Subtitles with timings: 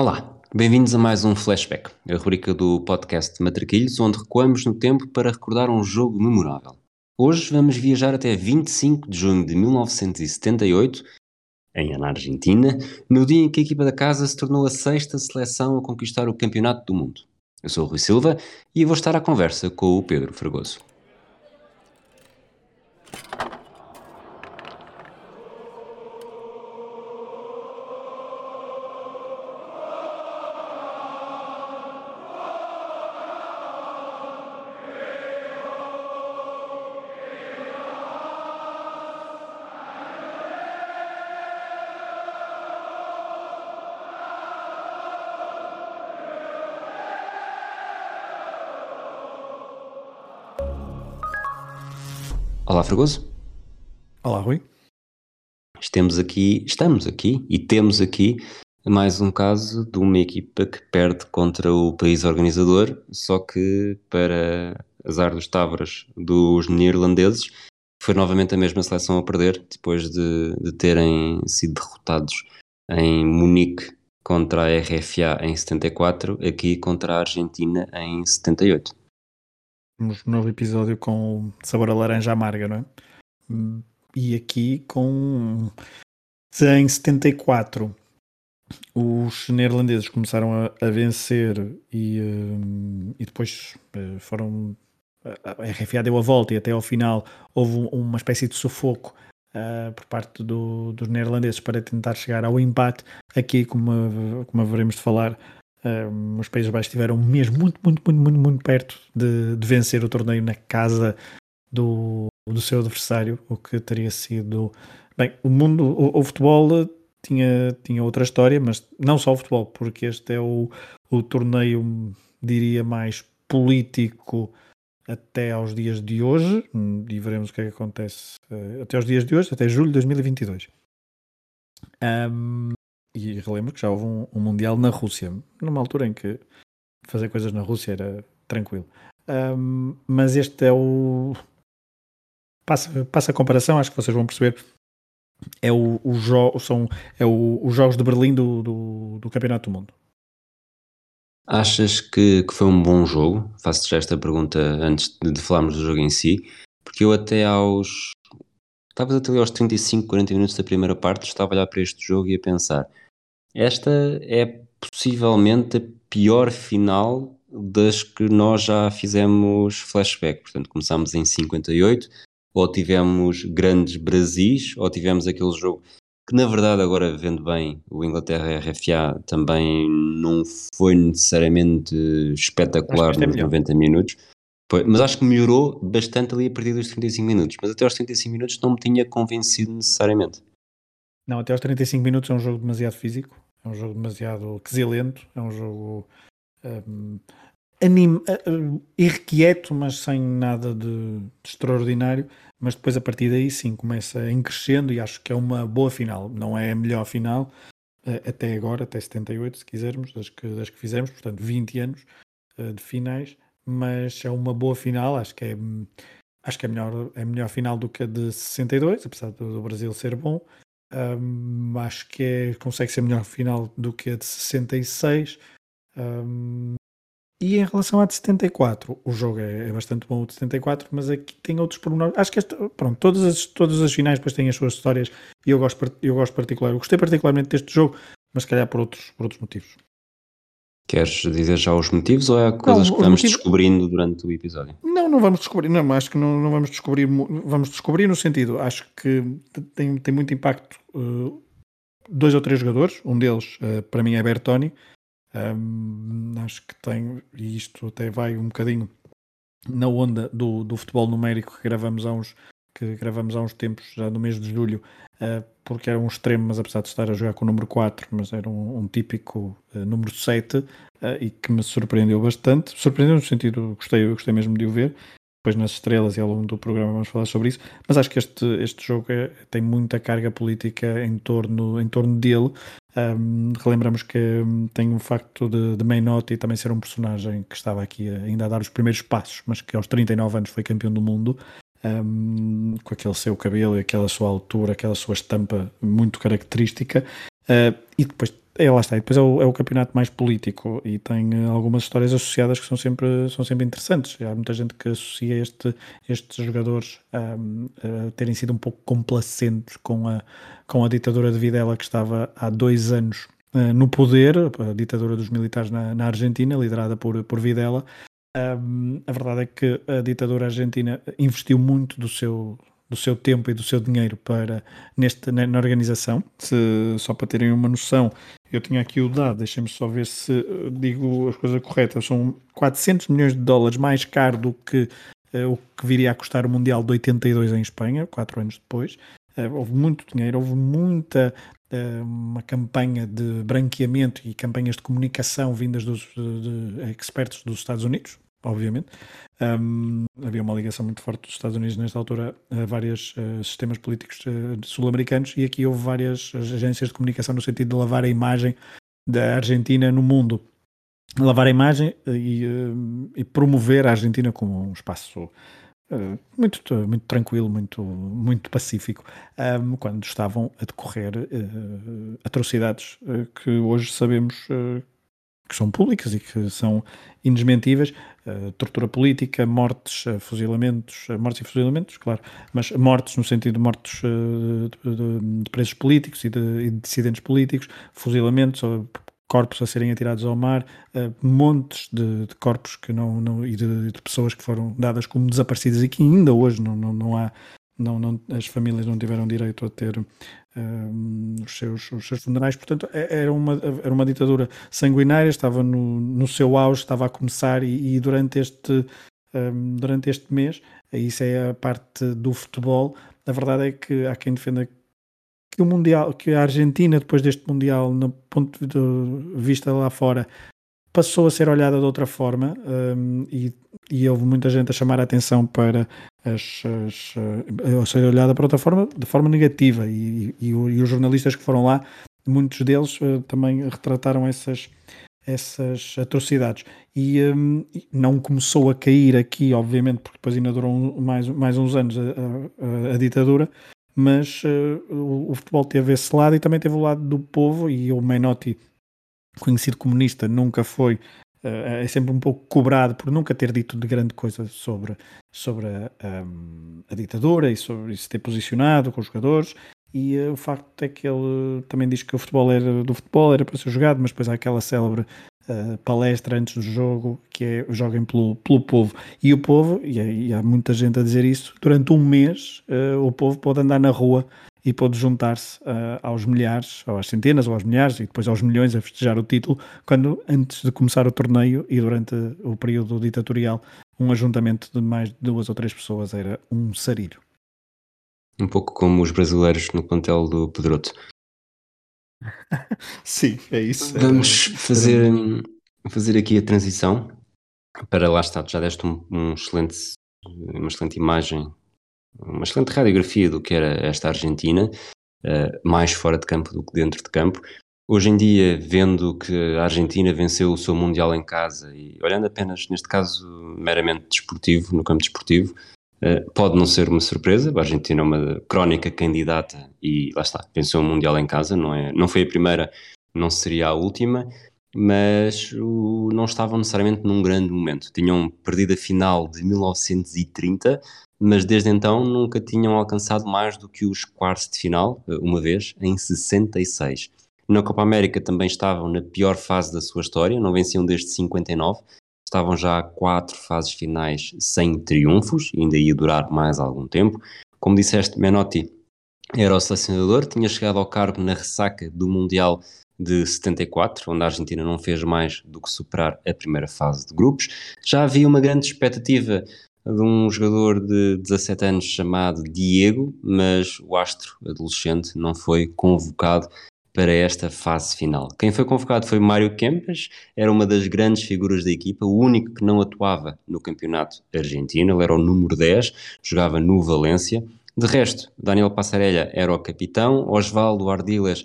[0.00, 5.06] Olá, bem-vindos a mais um Flashback, a rubrica do podcast Matraquilhos, onde recuamos no tempo
[5.06, 6.74] para recordar um jogo memorável.
[7.18, 11.04] Hoje vamos viajar até 25 de junho de 1978,
[11.76, 12.78] em na Argentina,
[13.10, 16.30] no dia em que a equipa da casa se tornou a sexta seleção a conquistar
[16.30, 17.20] o Campeonato do Mundo.
[17.62, 18.38] Eu sou o Rui Silva
[18.74, 20.78] e vou estar à conversa com o Pedro Fragoso.
[52.90, 53.32] Fragoso.
[54.24, 54.60] Olá, Rui.
[55.80, 58.38] Estamos aqui, estamos aqui e temos aqui
[58.84, 64.84] mais um caso de uma equipa que perde contra o país organizador, só que para
[65.04, 67.52] azar dos tavras dos neerlandeses,
[68.02, 72.44] foi novamente a mesma seleção a perder, depois de, de terem sido derrotados
[72.90, 78.99] em Munique contra a RFA em 74, aqui contra a Argentina em 78
[80.00, 82.84] um novo episódio com sabor a laranja amarga, não é?
[84.16, 85.70] E aqui com
[86.62, 87.94] em 74
[88.94, 91.58] os neerlandeses começaram a, a vencer
[91.92, 94.76] e, um, e depois uh, foram
[95.44, 99.14] a RFA deu a volta e até ao final houve uma espécie de sufoco
[99.54, 103.04] uh, por parte do, dos neerlandeses para tentar chegar ao empate.
[103.36, 105.38] Aqui, como, como veremos de falar,
[105.84, 110.04] um, os Países Baixos estiveram mesmo muito, muito, muito, muito, muito perto de, de, vencer
[110.04, 111.16] o torneio na casa
[111.72, 114.72] do, do seu adversário, o que teria sido.
[115.16, 116.88] Bem, o mundo, o, o futebol
[117.22, 120.70] tinha, tinha outra história, mas não só o futebol, porque este é o,
[121.10, 124.52] o torneio, diria, mais político
[125.08, 126.64] até aos dias de hoje,
[127.08, 129.88] e veremos o que é que acontece uh, até aos dias de hoje, até julho
[129.88, 130.68] de 2022.
[132.02, 132.72] Um,
[133.14, 136.38] e relembro que já houve um, um, Mundial na Rússia, numa altura em que
[137.06, 138.86] fazer coisas na Rússia era tranquilo.
[139.28, 141.34] Um, mas este é o.
[142.64, 144.64] Passa, passa a comparação, acho que vocês vão perceber.
[145.62, 146.58] É, o, o jo...
[146.58, 146.86] São,
[147.18, 149.94] é o, os Jogos de Berlim do, do, do Campeonato do Mundo.
[151.46, 153.50] Achas que, que foi um bom jogo?
[153.60, 156.36] Faço-te já esta pergunta antes de, de falarmos do jogo em si,
[156.84, 158.12] porque eu até aos
[159.00, 162.28] Talvez até aos 35, 40 minutos da primeira parte estava a olhar para este jogo
[162.28, 162.86] e a pensar
[163.54, 163.90] esta
[164.22, 170.42] é possivelmente a pior final das que nós já fizemos flashback.
[170.42, 172.10] Portanto, começámos em 58,
[172.52, 175.82] ou tivemos grandes Brasis, ou tivemos aquele jogo
[176.28, 180.42] que, na verdade, agora vendo bem, o Inglaterra-RFA também não
[180.76, 181.96] foi necessariamente
[182.34, 184.18] espetacular é nos 90 minutos.
[184.86, 187.56] Mas acho que melhorou bastante ali a partir dos 35 minutos.
[187.60, 190.42] Mas até aos 35 minutos não me tinha convencido necessariamente.
[191.26, 195.26] Não, até aos 35 minutos é um jogo demasiado físico, é um jogo demasiado quesilento,
[195.34, 196.06] é um jogo
[196.64, 197.18] um,
[198.16, 202.28] uh, irrequieto, mas sem nada de, de, extraordinário.
[202.58, 205.90] Mas depois a partir daí sim começa em crescendo e acho que é uma boa
[205.90, 206.28] final.
[206.28, 207.50] Não é a melhor final
[208.06, 212.06] uh, até agora, até 78, se quisermos, das que, das que fizemos, portanto 20 anos
[212.58, 213.36] uh, de finais,
[213.70, 215.56] mas é uma boa final, acho que é.
[216.42, 219.92] Acho que é melhor, é melhor final do que a de 62, apesar do Brasil
[219.92, 220.40] ser bom.
[220.92, 225.38] Um, acho que é, consegue ser melhor final do que a de 66.
[225.96, 226.74] Um,
[227.42, 230.88] e em relação à de 74, o jogo é, é, bastante bom o de 74,
[230.90, 232.16] mas aqui tem outros pormenores.
[232.18, 235.10] Acho que esta, pronto, todas as, todas as finais depois têm as suas histórias
[235.46, 236.72] e eu gosto, eu gosto particular.
[236.72, 237.96] Eu gostei particularmente deste jogo,
[238.34, 239.76] mas se calhar por outros, por outros motivos.
[240.90, 243.36] Queres dizer já os motivos ou é coisas não, que vamos motivos...
[243.36, 244.74] descobrindo durante o episódio?
[244.82, 248.58] Não, não vamos descobrir, não, acho que não, não vamos descobrir, vamos descobrir no sentido,
[248.58, 249.22] acho que
[249.76, 251.40] tem, tem muito impacto uh,
[252.08, 254.72] dois ou três jogadores, um deles uh, para mim é Bertoni,
[255.32, 258.90] um, acho que tem, e isto até vai um bocadinho
[259.68, 262.34] na onda do, do futebol numérico que gravamos há uns,
[262.80, 264.80] que gravamos há uns tempos, já no mês de julho,
[265.20, 268.08] uh, porque era um extremo, mas apesar de estar a jogar com o número 4,
[268.10, 270.66] mas era um, um típico uh, número 7 uh,
[271.20, 272.72] e que me surpreendeu bastante.
[272.74, 274.94] Surpreendeu no sentido, gostei, gostei mesmo de o ver.
[275.42, 277.58] Depois nas estrelas e ao longo do programa vamos falar sobre isso.
[277.86, 282.18] Mas acho que este, este jogo é, tem muita carga política em torno, em torno
[282.18, 282.52] dele.
[282.96, 287.54] Um, relembramos que um, tem o facto de, de Mainotti também ser um personagem que
[287.54, 290.92] estava aqui ainda a dar os primeiros passos, mas que aos 39 anos foi campeão
[290.92, 291.38] do mundo
[291.84, 297.04] um, com aquele seu cabelo e aquela sua altura, aquela sua estampa muito característica.
[297.44, 298.96] Uh, e depois é, lá está.
[298.96, 302.60] E depois é o, é o, campeonato mais político e tem uh, algumas histórias associadas
[302.60, 304.20] que são sempre, são sempre interessantes.
[304.20, 305.74] Há muita gente que associa este,
[306.08, 307.36] estes jogadores a
[308.16, 310.22] terem sido um pouco complacentes com a,
[310.66, 315.16] com a ditadura de Videla que estava há dois anos uh, no poder, a ditadura
[315.16, 317.84] dos militares na, na Argentina, liderada por, por Videla.
[318.36, 322.56] A verdade é que a ditadura argentina investiu muito do seu,
[322.88, 324.62] do seu tempo e do seu dinheiro para
[324.96, 326.22] neste, na, na organização.
[326.38, 326.54] Se,
[326.98, 328.12] só para terem uma noção,
[328.52, 332.04] eu tinha aqui o dado, deixem-me só ver se uh, digo as coisas corretas.
[332.04, 334.88] São 400 milhões de dólares mais caro do que
[335.34, 338.96] uh, o que viria a custar o Mundial de 82 em Espanha, quatro anos depois.
[339.48, 341.34] Uh, houve muito dinheiro, houve muita
[342.02, 348.18] uma campanha de branqueamento e campanhas de comunicação vindas dos de, expertos dos Estados Unidos,
[348.42, 348.88] obviamente.
[349.40, 353.78] Um, havia uma ligação muito forte dos Estados Unidos nesta altura a vários uh, sistemas
[353.78, 358.08] políticos uh, sul-americanos e aqui houve várias agências de comunicação no sentido de lavar a
[358.08, 358.54] imagem
[359.06, 360.40] da Argentina no mundo.
[361.18, 365.30] Lavar a imagem e, uh, e promover a Argentina como um espaço
[366.36, 369.04] muito, muito tranquilo, muito, muito pacífico,
[369.60, 374.82] um, quando estavam a decorrer uh, atrocidades uh, que hoje sabemos uh,
[375.48, 376.84] que são públicas e que são
[377.24, 377.92] indesmentíveis,
[378.56, 382.20] tortura política, mortes, fuzilamentos, mortes e fuzilamentos, claro,
[382.52, 386.78] mas mortes no sentido de mortes de, de, de presos políticos e de, e de
[386.78, 388.62] dissidentes políticos, fuzilamentos,
[389.30, 393.54] corpos a serem atirados ao mar, uh, montes de, de, corpos que não, não e
[393.54, 397.16] de, de, pessoas que foram dadas como desaparecidas e que ainda hoje não, não, não
[397.16, 397.30] há,
[397.78, 400.04] não, não, as famílias não tiveram direito a ter uh,
[401.46, 402.56] os, seus, os seus funerais.
[402.56, 403.52] Portanto, é, era uma,
[403.84, 408.40] era uma ditadura sanguinária, estava no, no seu auge, estava a começar e, e durante
[408.40, 408.84] este.
[409.32, 410.60] Um, durante este mês,
[410.92, 412.96] isso é a parte do futebol.
[413.24, 414.68] A verdade é que há quem defenda
[415.50, 418.78] que o Mundial, que a Argentina, depois deste Mundial, no ponto de
[419.36, 420.26] vista lá fora,
[420.92, 423.52] passou a ser olhada de outra forma um, e,
[423.90, 425.88] e, houve muita gente a chamar a atenção para
[426.24, 429.86] as, as uh, ser olhada para outra forma, de forma negativa.
[429.86, 431.84] E, e, e, os jornalistas que foram lá,
[432.26, 434.68] muitos deles uh, também retrataram essas
[435.26, 436.64] essas atrocidades.
[436.96, 441.76] E um, não começou a cair aqui obviamente porque depois ainda durou mais, mais uns
[441.76, 443.48] anos a, a, a ditadura
[444.00, 447.68] mas uh, o, o, futebol teve esse lado e também teve o lado do povo
[447.68, 448.58] e o Menotti,
[449.38, 450.94] conhecido comunista, nunca foi
[451.44, 454.96] uh, é sempre um pouco cobrado por nunca ter dito de grande coisa sobre,
[455.32, 459.54] sobre a, um, a ditadura e sobre se ter posicionado com os jogadores.
[459.92, 463.34] E uh, o facto é que ele também diz que o futebol era do futebol,
[463.34, 465.04] era para ser jogado, mas depois há aquela célebre
[465.50, 468.94] uh, palestra antes do jogo que é joguem pelo, pelo povo.
[469.22, 473.04] E o povo, e, e há muita gente a dizer isso, durante um mês uh,
[473.04, 474.26] o povo pode andar na rua
[474.64, 478.42] e pode juntar-se uh, aos milhares, ou às centenas, ou aos milhares, e depois aos
[478.42, 482.14] milhões a festejar o título, quando antes de começar o torneio e durante
[482.44, 483.62] o período ditatorial,
[483.98, 487.20] um ajuntamento de mais de duas ou três pessoas era um sarilho.
[488.40, 490.92] Um pouco como os brasileiros no plantel do Pedroto.
[493.04, 493.98] Sim, é isso.
[493.98, 495.10] Vamos fazer,
[495.88, 497.10] fazer aqui a transição
[497.88, 499.76] para lá está, já deste um, um excelente,
[500.26, 501.52] uma excelente imagem,
[502.18, 504.70] uma excelente radiografia do que era esta Argentina,
[505.24, 507.40] uh, mais fora de campo do que dentro de campo.
[507.88, 512.26] Hoje em dia, vendo que a Argentina venceu o seu Mundial em casa e olhando
[512.26, 513.26] apenas, neste caso,
[513.58, 515.54] meramente desportivo, no campo desportivo,
[516.34, 520.80] pode não ser uma surpresa, a Argentina é uma crónica candidata e lá está, venceu
[520.80, 522.70] o Mundial em casa, não, é, não foi a primeira,
[523.14, 524.26] não seria a última,
[524.74, 527.90] mas o, não estavam necessariamente num grande momento.
[527.92, 530.80] Tinham perdido a final de 1930,
[531.18, 535.40] mas desde então nunca tinham alcançado mais do que os quartos de final, eh, uma
[535.40, 537.10] vez, em 66.
[537.48, 541.80] Na Copa América também estavam na pior fase da sua história, não venciam desde 59,
[542.30, 547.20] estavam já quatro fases finais sem triunfos, ainda ia durar mais algum tempo.
[547.58, 548.72] Como disseste, Menotti
[549.36, 552.60] era o selecionador, tinha chegado ao cargo na ressaca do Mundial
[552.98, 557.14] de 74, onde a Argentina não fez mais do que superar a primeira fase de
[557.14, 557.48] grupos.
[557.84, 559.42] Já havia uma grande expectativa
[559.84, 566.48] de um jogador de 17 anos chamado Diego, mas o astro adolescente não foi convocado
[566.92, 568.28] para esta fase final.
[568.38, 572.54] Quem foi convocado foi Mário Kempes, era uma das grandes figuras da equipa, o único
[572.54, 575.92] que não atuava no campeonato argentino, ele era o número 10,
[576.22, 577.44] jogava no Valência.
[577.76, 581.44] De resto, Daniel Passarella era o capitão, Osvaldo Ardiles,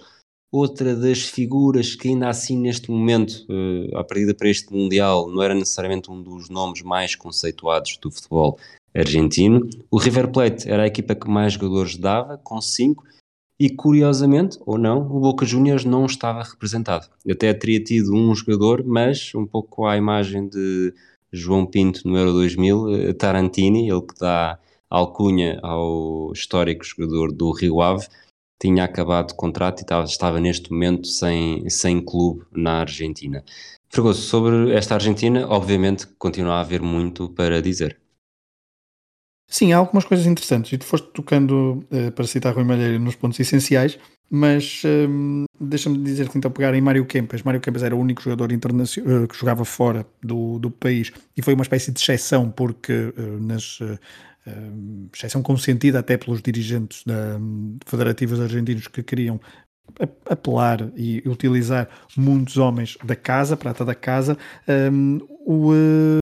[0.52, 5.42] outra das figuras que ainda assim neste momento, uh, à partida para este Mundial, não
[5.42, 8.58] era necessariamente um dos nomes mais conceituados do futebol
[8.96, 9.70] argentino.
[9.92, 13.04] O River Plate era a equipa que mais jogadores dava, com 5,
[13.60, 17.08] e curiosamente, ou não, o Boca Juniors não estava representado.
[17.30, 20.94] Até teria tido um jogador, mas um pouco à imagem de
[21.32, 24.60] João Pinto no Euro 2000, eh, Tarantini, ele que dá
[24.90, 28.08] alcunha ao histórico jogador do Rio Ave,
[28.60, 33.44] tinha acabado o contrato e estava, estava neste momento sem, sem clube na Argentina.
[33.90, 38.00] Fregoso, sobre esta Argentina, obviamente continua a haver muito para dizer.
[39.48, 43.16] Sim, há algumas coisas interessantes e tu foste tocando, uh, para citar Rui Malheiro, nos
[43.16, 43.98] pontos essenciais,
[44.30, 47.44] mas um, deixa-me dizer-te então pegar em Mário Kempes.
[47.44, 51.42] Mário Kempes era o único jogador internacional uh, que jogava fora do, do país e
[51.42, 53.80] foi uma espécie de exceção porque uh, nas
[55.12, 57.40] exceção consentida até pelos dirigentes da,
[57.84, 59.40] federativos argentinos que queriam
[60.30, 61.88] apelar e utilizar
[62.18, 64.38] muitos homens da casa, prata da casa,
[64.92, 65.72] um, o,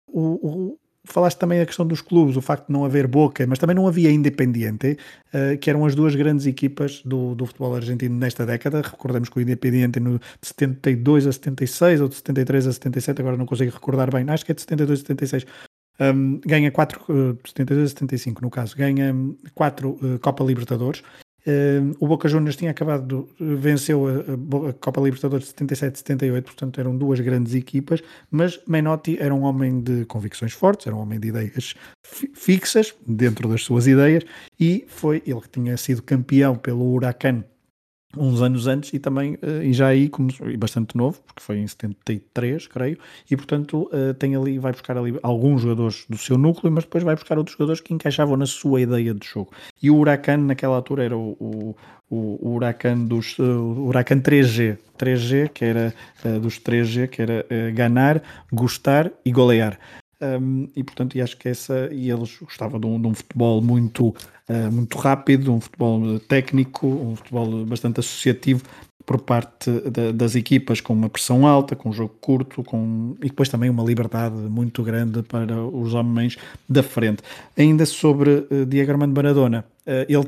[0.07, 3.75] o, falaste também a questão dos clubes, o facto de não haver Boca, mas também
[3.75, 4.97] não havia Independiente,
[5.33, 8.81] uh, que eram as duas grandes equipas do, do futebol argentino nesta década.
[8.81, 13.37] Recordamos que o Independiente no, de 72 a 76 ou de 73 a 77, agora
[13.37, 15.45] não consigo recordar bem, acho que é de 72 a 76.
[15.97, 19.15] Um, ganha 4, uh, 72 a 75 no caso, ganha
[19.53, 21.01] 4 uh, Copa Libertadores
[21.47, 26.79] Uh, o Boca Juniors tinha acabado, venceu a, a, Copa Libertadores de 77 78, portanto
[26.79, 31.19] eram duas grandes equipas, mas Menotti era um homem de convicções fortes, era um homem
[31.19, 31.75] de ideias
[32.33, 34.23] fixas dentro das suas ideias
[34.59, 37.43] e foi ele que tinha sido campeão pelo Huracan
[38.17, 41.57] uns anos antes e também, uh, e já aí, como, e bastante novo, porque foi
[41.59, 42.97] em 73, creio,
[43.29, 47.03] e portanto uh, tem ali, vai buscar ali alguns jogadores do seu núcleo, mas depois
[47.03, 49.51] vai buscar outros jogadores que encaixavam na sua ideia de jogo.
[49.81, 51.75] E o Huracan naquela altura era o, o,
[52.09, 55.93] o, Huracan dos, uh, o Huracan 3G, 3G, que era
[56.41, 59.77] dos 3G, que era ganhar, gostar e golear.
[60.21, 63.61] Um, e portanto, e acho que essa, e eles gostavam de um, de um futebol
[63.61, 68.63] muito, uh, muito rápido, um futebol técnico, um futebol bastante associativo
[69.05, 73.27] por parte da, das equipas, com uma pressão alta, com um jogo curto, com, e
[73.27, 77.21] depois também uma liberdade muito grande para os homens da frente.
[77.57, 80.27] Ainda sobre uh, Diego Armando Maradona, uh, ele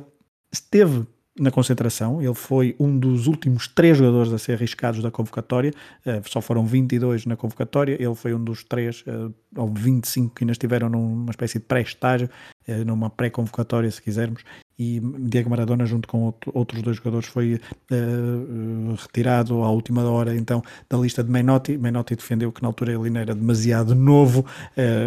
[0.51, 1.05] esteve
[1.39, 2.21] na concentração.
[2.21, 5.71] Ele foi um dos últimos três jogadores a ser arriscados da convocatória.
[6.05, 7.93] Uh, só foram 22 na convocatória.
[7.93, 12.29] Ele foi um dos três, uh, ou 25 que ainda estiveram numa espécie de pré-estágio,
[12.67, 14.43] uh, numa pré-convocatória, se quisermos.
[14.79, 17.59] E Diego Maradona, junto com outro, outros dois jogadores, foi
[19.01, 21.75] retirado à última hora então da lista de Menotti.
[21.79, 24.45] Menotti defendeu que na altura ele era demasiado novo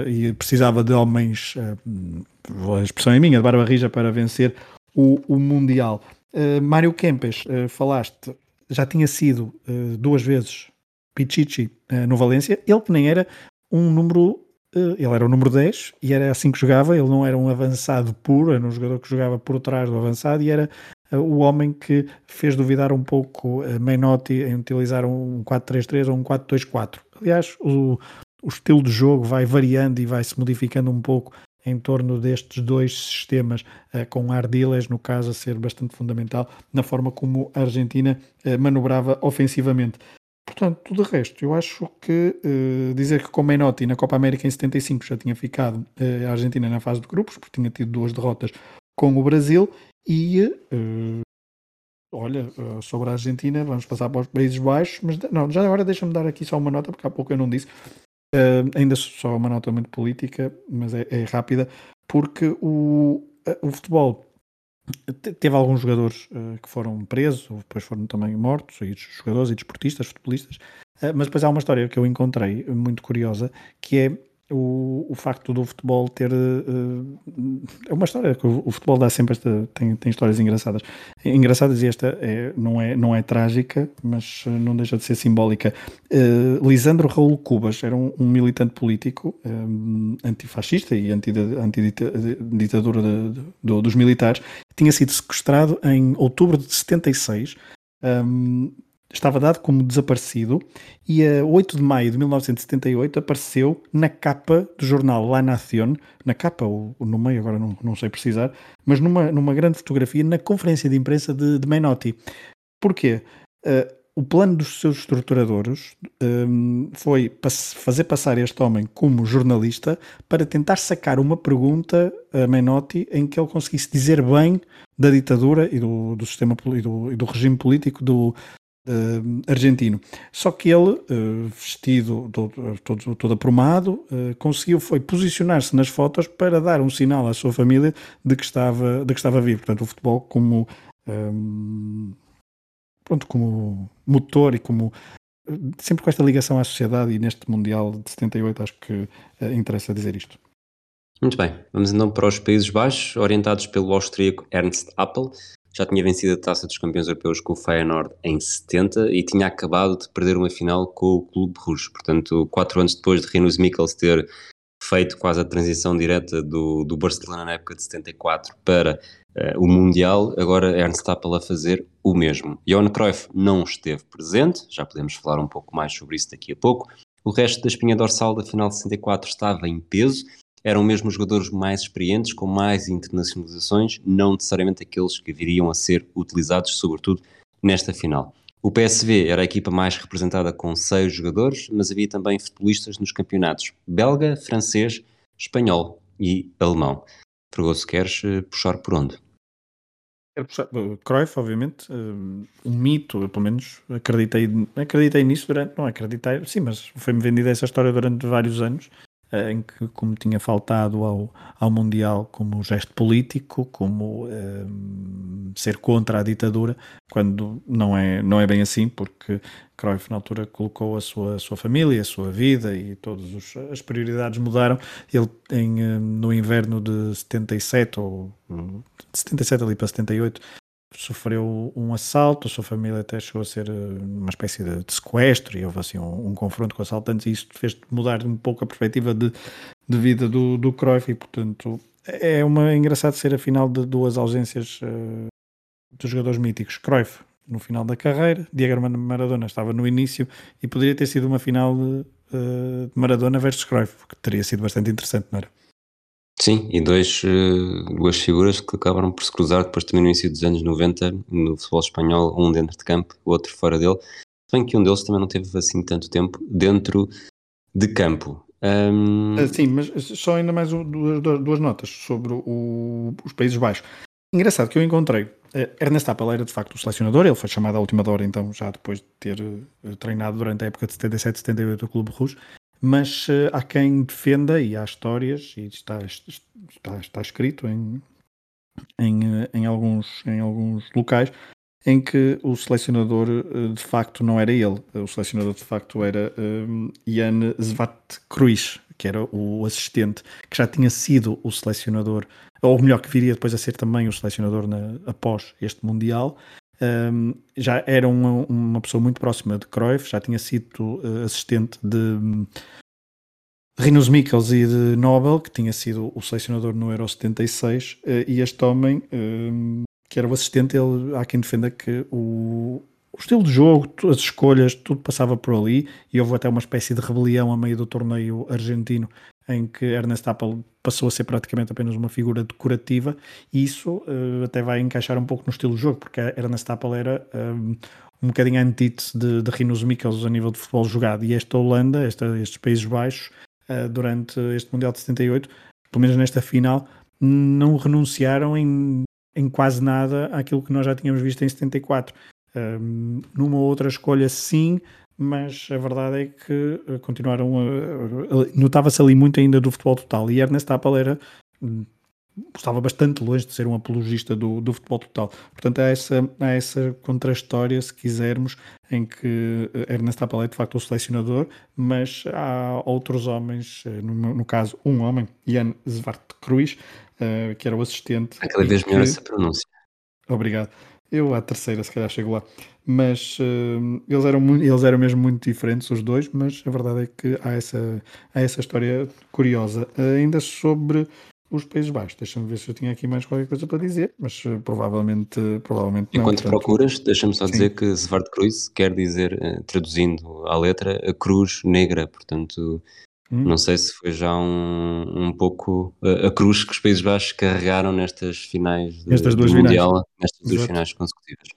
[0.08, 4.56] e precisava de homens, a expressão é minha, de barba rija para vencer
[4.92, 6.02] o, o Mundial.
[6.32, 8.34] Uh, Mário Kempes, uh, falaste,
[8.68, 10.68] já tinha sido uh, duas vezes
[11.14, 11.70] Pichichi
[12.08, 13.26] no Valência, ele que nem era
[13.70, 14.38] um número,
[14.72, 18.14] ele era o número 10 e era assim que jogava, ele não era um avançado
[18.14, 20.70] puro, era um jogador que jogava por trás do avançado e era
[21.12, 26.22] o homem que fez duvidar um pouco a Menotti em utilizar um 4-3-3 ou um
[26.22, 27.00] 4-2-4.
[27.20, 27.98] Aliás, o,
[28.40, 31.32] o estilo de jogo vai variando e vai se modificando um pouco
[31.64, 33.62] em torno destes dois sistemas,
[33.94, 38.58] uh, com Ardiles, no caso, a ser bastante fundamental na forma como a Argentina uh,
[38.58, 39.98] manobrava ofensivamente.
[40.46, 44.50] Portanto, o resto, eu acho que uh, dizer que com Menotti na Copa América em
[44.50, 45.86] 75 já tinha ficado
[46.26, 48.50] a Argentina na fase de grupos, porque tinha tido duas derrotas
[48.96, 49.70] com o Brasil,
[50.06, 50.52] e
[52.12, 52.50] olha,
[52.82, 56.26] sobre a Argentina, vamos passar para os Países Baixos, mas não, já agora deixa-me dar
[56.26, 57.66] aqui só uma nota, porque há pouco eu não disse.
[58.34, 61.68] Uh, ainda só uma nota muito política, mas é, é rápida,
[62.06, 63.26] porque o,
[63.60, 64.24] o futebol
[65.40, 69.54] teve alguns jogadores uh, que foram presos, ou depois foram também mortos, e jogadores e
[69.54, 70.56] desportistas, futebolistas,
[71.02, 74.18] uh, mas depois há uma história que eu encontrei muito curiosa, que é
[74.50, 76.32] o, o facto do futebol ter.
[76.32, 77.18] Uh,
[77.88, 79.68] é uma história que o, o, futebol dá sempre esta.
[79.74, 80.82] Tem, tem histórias engraçadas.
[81.24, 85.14] Engraçadas e esta é, não, é, não é trágica, mas eh, não deixa de ser
[85.14, 85.72] simbólica.
[86.12, 89.34] Uh, Lisandro Raul Cubas era um, um militante político
[90.24, 94.42] antifascista e antiditadura anti do, dos militares.
[94.76, 97.56] Tinha sido sequestrado em outubro de 76.
[98.02, 98.72] Um,
[99.12, 100.60] estava dado como desaparecido
[101.08, 106.34] e a 8 de maio de 1978 apareceu na capa do jornal La Nación, na
[106.34, 108.52] capa ou no meio, agora não, não sei precisar,
[108.84, 112.14] mas numa, numa grande fotografia na conferência de imprensa de, de Menotti.
[112.80, 113.22] Porquê?
[113.66, 117.32] Uh, o plano dos seus estruturadores um, foi
[117.74, 119.98] fazer passar este homem como jornalista
[120.28, 124.60] para tentar sacar uma pergunta a Menotti em que ele conseguisse dizer bem
[124.98, 128.34] da ditadura e do, do sistema e do, e do regime político do,
[128.86, 130.00] uh, argentino.
[130.32, 136.26] Só que ele, uh, vestido todo, todo, todo aprumado, uh, conseguiu foi posicionar-se nas fotos
[136.26, 137.94] para dar um sinal à sua família
[138.24, 139.60] de que estava, de que estava vivo.
[139.60, 140.68] Portanto, o futebol como
[141.06, 142.12] um,
[143.04, 144.92] pronto, como motor e como
[145.78, 149.08] sempre com esta ligação à sociedade e neste Mundial de 78 acho que
[149.52, 150.38] interessa dizer isto.
[151.20, 155.30] Muito bem, vamos então para os Países Baixos, orientados pelo austríaco Ernst Appel.
[155.72, 159.46] Já tinha vencido a Taça dos Campeões Europeus com o Feyenoord em 70 e tinha
[159.46, 161.90] acabado de perder uma final com o Clube Rouge.
[161.90, 164.28] Portanto, quatro anos depois de Rinus Mikkels ter
[164.82, 168.98] feito quase a transição direta do, do Barcelona na época de 74 para
[169.36, 172.58] uh, o Mundial, agora Ernst Appel a fazer o mesmo.
[172.66, 176.56] Johan Cruyff não esteve presente, já podemos falar um pouco mais sobre isso daqui a
[176.56, 176.88] pouco.
[177.22, 180.24] O resto da espinha dorsal da final de 64 estava em peso
[180.62, 185.74] eram mesmo os jogadores mais experientes, com mais internacionalizações, não necessariamente aqueles que viriam a
[185.74, 187.22] ser utilizados, sobretudo
[187.62, 188.34] nesta final.
[188.62, 193.10] O PSV era a equipa mais representada com seis jogadores, mas havia também futebolistas nos
[193.10, 195.02] campeonatos belga, francês,
[195.38, 197.04] espanhol e alemão.
[197.74, 199.18] Se queres eh, puxar por onde?
[200.36, 200.68] Quero puxar,
[201.04, 201.94] Cruyff, obviamente, eh,
[202.64, 207.50] um mito, eu pelo menos acreditei, acreditei nisso durante, não acreditei, sim, mas foi-me vendida
[207.50, 208.90] essa história durante vários anos
[209.32, 214.66] em que, como tinha faltado ao, ao Mundial como gesto político, como um, eh,
[215.54, 216.76] ser contra a ditadura,
[217.10, 219.40] quando não é, não é bem assim, porque
[219.76, 223.24] Cruyff na altura colocou a sua, a sua família, a sua vida e todas
[223.70, 224.78] as prioridades mudaram.
[225.12, 230.40] Ele em, eh, no inverno de 77 ou de 77 ali para 78
[230.94, 234.92] sofreu um assalto, a sua família até chegou a ser eh, uma espécie de, de
[234.92, 238.64] sequestro e houve assim um, um, confronto com assaltantes e isso fez mudar um pouco
[238.64, 239.32] a perspectiva de,
[239.88, 244.18] de vida do, do Cruyff e portanto é uma engraçado ser a final de duas
[244.18, 245.28] ausências uh,
[245.92, 246.78] dos jogadores míticos.
[246.78, 250.26] Cruyff no final da carreira, Diego Maradona estava no início
[250.62, 254.62] e poderia ter sido uma final de, uh, de Maradona versus Cruyff, que teria sido
[254.62, 255.48] bastante interessante, não era?
[256.40, 260.30] Sim, e dois, eh, duas figuras que acabaram por se cruzar depois também no início
[260.30, 263.98] dos anos 90 no futebol espanhol, um dentro de campo, o outro fora dele.
[264.00, 267.10] Se bem que um deles também não teve assim tanto tempo dentro
[267.74, 268.42] de campo.
[268.62, 269.36] Um...
[269.38, 273.86] Ah, sim, mas só ainda mais duas, duas notas sobre o, os Países Baixos.
[274.34, 275.24] Engraçado que eu encontrei.
[275.24, 278.52] Uh, Ernest Appel era de facto o selecionador, ele foi chamado à última hora, então,
[278.52, 282.38] já depois de ter uh, treinado durante a época de 77 78 o Clube Rouge
[282.80, 288.00] mas uh, há quem defenda, e há histórias, e está, está, está escrito em,
[288.98, 291.30] em, eh, em, alguns, em alguns locais,
[291.84, 294.82] em que o selecionador uh, de facto não era ele.
[294.94, 300.90] O selecionador de facto era um, Jan Zvat-Cruz, que era o assistente, que já tinha
[300.90, 302.26] sido o selecionador,
[302.62, 306.36] ou melhor, que viria depois a ser também o selecionador na, após este Mundial,
[306.82, 311.78] um, já era uma, uma, pessoa muito próxima de Cruyff, já tinha sido uh, assistente
[311.82, 312.46] de
[313.78, 318.40] Rinus Mikkels e de Nobel, que tinha sido o selecionador no Euro 76, uh, e
[318.40, 323.42] este homem, um, que era o assistente, ele, há quem defenda que o, o estilo
[323.42, 327.52] de jogo, as escolhas, tudo passava por ali, e houve até uma espécie de rebelião
[327.52, 329.08] a meio do torneio argentino
[329.50, 333.16] em que Ernest Appel passou a ser praticamente apenas uma figura decorativa,
[333.52, 336.94] e isso uh, até vai encaixar um pouco no estilo de jogo, porque Ernest Appel
[336.94, 337.76] era um,
[338.22, 342.02] um bocadinho antítese de, de Rinus Mikkels a nível de futebol jogado, e esta Holanda,
[342.02, 343.30] esta, estes Países Baixos,
[343.68, 345.48] uh, durante este Mundial de 78,
[345.90, 346.88] pelo menos nesta final,
[347.20, 349.02] não renunciaram em,
[349.36, 352.14] em quase nada àquilo que nós já tínhamos visto em 74.
[352.54, 354.80] Um, numa outra escolha, sim,
[355.22, 358.58] mas a verdade é que eh, continuaram a.
[358.58, 360.30] Notava-se ali muito ainda do futebol total.
[360.30, 361.20] E Ernest Appel era.
[361.60, 361.84] Hum,
[362.56, 365.30] estava bastante longe de ser um apologista do, do futebol total.
[365.52, 368.56] Portanto, há essa, há essa contra-história, se quisermos,
[368.90, 374.00] em que eh, Ernest Appel é de facto o selecionador, mas há outros homens, eh,
[374.02, 376.78] no, no caso, um homem, Jan Zwart Cruz,
[377.20, 378.38] uh, que era o assistente.
[378.38, 379.68] Cada vez melhor essa pronúncia.
[380.26, 380.70] Obrigado.
[381.10, 382.42] Eu à terceira, se calhar, chego lá
[382.90, 387.06] mas uh, eles, eram, eles eram mesmo muito diferentes, os dois, mas a verdade é
[387.06, 388.02] que há essa,
[388.34, 389.86] há essa história curiosa.
[389.98, 391.06] Uh, ainda sobre
[391.50, 394.44] os Países Baixos, deixa-me ver se eu tinha aqui mais qualquer coisa para dizer, mas
[394.44, 396.22] uh, provavelmente, provavelmente não.
[396.22, 397.52] Enquanto portanto, procuras, deixa-me só sim.
[397.52, 402.82] dizer que Svart Cruz quer dizer, traduzindo à letra, a cruz negra, portanto...
[403.30, 403.44] Hum.
[403.44, 407.32] Não sei se foi já um, um pouco a, a cruz que os Países Baixos
[407.32, 410.04] carregaram nestas finais de, Estas duas do Mundial, finais.
[410.20, 411.48] nestas duas finais consecutivas.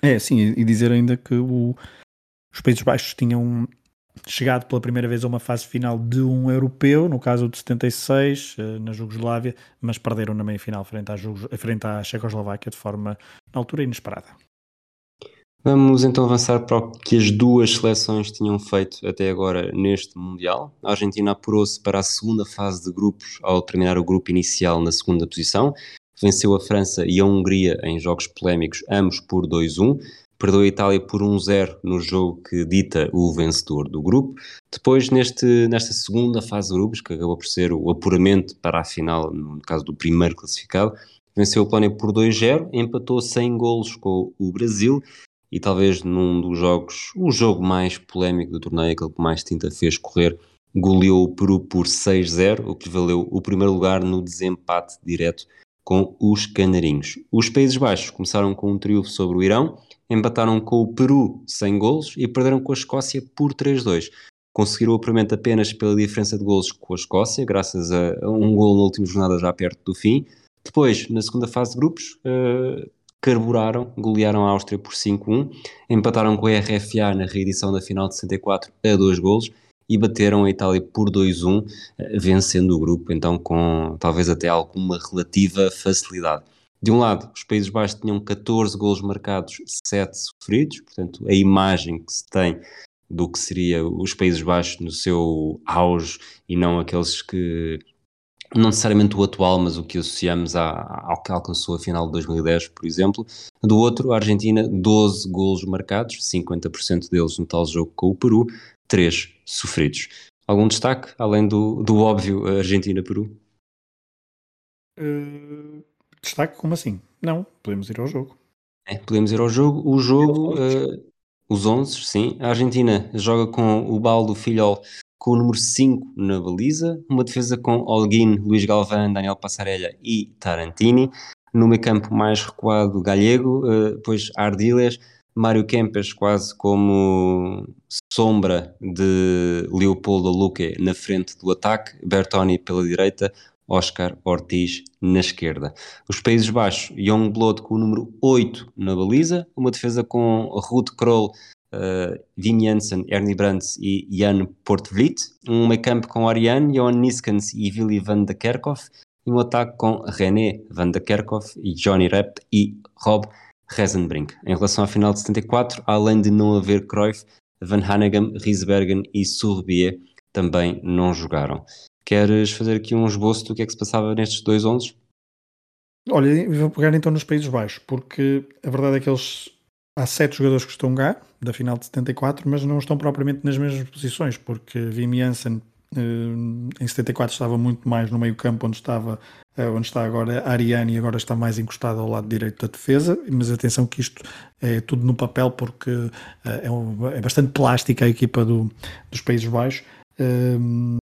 [0.00, 1.76] É, sim, e dizer ainda que o,
[2.52, 3.68] os Países Baixos tinham
[4.26, 8.56] chegado pela primeira vez a uma fase final de um europeu, no caso de 76,
[8.58, 11.16] eh, na Jugoslávia, mas perderam na meia-final frente à,
[11.56, 13.16] frente à Checoslováquia de forma,
[13.52, 14.28] na altura, inesperada.
[15.62, 20.74] Vamos então avançar para o que as duas seleções tinham feito até agora neste Mundial.
[20.82, 24.90] A Argentina apurou-se para a segunda fase de grupos ao terminar o grupo inicial na
[24.90, 25.74] segunda posição
[26.20, 29.98] venceu a França e a Hungria em jogos polémicos, ambos por 2-1.
[30.38, 34.34] Perdeu a Itália por 1-0 no jogo que dita o vencedor do grupo.
[34.72, 38.84] Depois, neste, nesta segunda fase de grupos, que acabou por ser o apuramento para a
[38.84, 40.94] final, no caso do primeiro classificado,
[41.36, 45.02] venceu a Polónia por 2-0, empatou 100 golos com o Brasil
[45.50, 49.70] e talvez num dos jogos, o jogo mais polémico do torneio, aquele que mais tinta
[49.70, 50.38] fez correr,
[50.74, 55.46] goleou o Peru por 6-0, o que valeu o primeiro lugar no desempate direto
[55.82, 57.18] com os Canarinhos.
[57.32, 59.76] Os Países Baixos começaram com um triunfo sobre o Irão,
[60.08, 64.10] empataram com o Peru sem golos e perderam com a Escócia por 3-2.
[64.52, 68.76] Conseguiram o apuramento apenas pela diferença de golos com a Escócia, graças a um gol
[68.76, 70.26] na última jornada já perto do fim.
[70.64, 72.88] Depois, na segunda fase de grupos, uh,
[73.20, 75.50] carburaram, golearam a Áustria por 5-1,
[75.88, 79.50] empataram com a RFA na reedição da final de 64 a 2 golos
[79.88, 81.66] e bateram a Itália por 2-1,
[81.98, 86.44] eh, vencendo o grupo, então com talvez até alguma relativa facilidade.
[86.80, 91.98] De um lado, os Países Baixos tinham 14 golos marcados, 7 sofridos, portanto, a imagem
[91.98, 92.58] que se tem
[93.10, 97.80] do que seria os Países Baixos no seu auge e não aqueles que
[98.54, 102.68] não necessariamente o atual, mas o que associamos ao que alcançou a final de 2010,
[102.68, 103.26] por exemplo.
[103.62, 108.46] Do outro, a Argentina, 12 golos marcados, 50% deles no tal jogo com o Peru,
[108.88, 110.08] 3 sofridos.
[110.46, 113.36] Algum destaque, além do, do óbvio Argentina-Peru?
[114.98, 115.84] Uh,
[116.20, 117.00] destaque, como assim?
[117.22, 118.36] Não, podemos ir ao jogo.
[118.84, 119.88] É, podemos ir ao jogo.
[119.88, 121.10] O jogo, uh,
[121.48, 122.36] os 11, sim.
[122.40, 124.82] A Argentina joga com o Baldo Filhol
[125.20, 130.32] com o número 5 na baliza, uma defesa com Holguín, Luís Galvão, Daniel Passarella e
[130.40, 131.10] Tarantini,
[131.52, 134.98] no meio campo mais recuado Galego, uh, depois Ardiles,
[135.34, 137.68] Mário Kempes quase como
[138.10, 143.30] sombra de Leopoldo Luque na frente do ataque, Bertoni pela direita,
[143.68, 145.74] Oscar Ortiz na esquerda.
[146.08, 151.30] Os Países Baixos, Youngblood com o número 8 na baliza, uma defesa com Ruud Kroll,
[151.74, 157.52] uh, Wim Janssen, Ernie Brands e Jan Portvliet, um meio campo com Ariane, Johan Niskens
[157.54, 158.88] e Willy van de Kerkhoff,
[159.26, 163.26] e um ataque com René van de Kerkhoff Johnny Rapp e Rob
[163.68, 164.34] Rezenbrink.
[164.46, 167.24] Em relação à final de 74, além de não haver Cruyff,
[167.62, 169.98] Van Hanegem, Riesbergen e Surbier
[170.32, 171.64] também não jogaram.
[172.04, 174.94] Queres fazer aqui um esboço do que é que se passava nestes dois 11?
[176.10, 179.50] Olha, vou pegar então nos Países Baixos, porque a verdade é que eles
[180.00, 183.56] há sete jogadores que estão cá, da final de 74, mas não estão propriamente nas
[183.56, 185.62] mesmas posições, porque Wim Janssen
[185.96, 186.00] eh,
[186.80, 189.18] em 74 estava muito mais no meio campo onde estava
[189.56, 192.72] eh, onde está agora a Ariane e agora está mais encostado ao lado direito da
[192.72, 194.22] defesa, mas atenção que isto
[194.60, 195.90] é tudo no papel porque
[196.44, 198.70] eh, é, um, é bastante plástica a equipa do,
[199.10, 199.84] dos Países Baixos.
[200.18, 200.98] Um,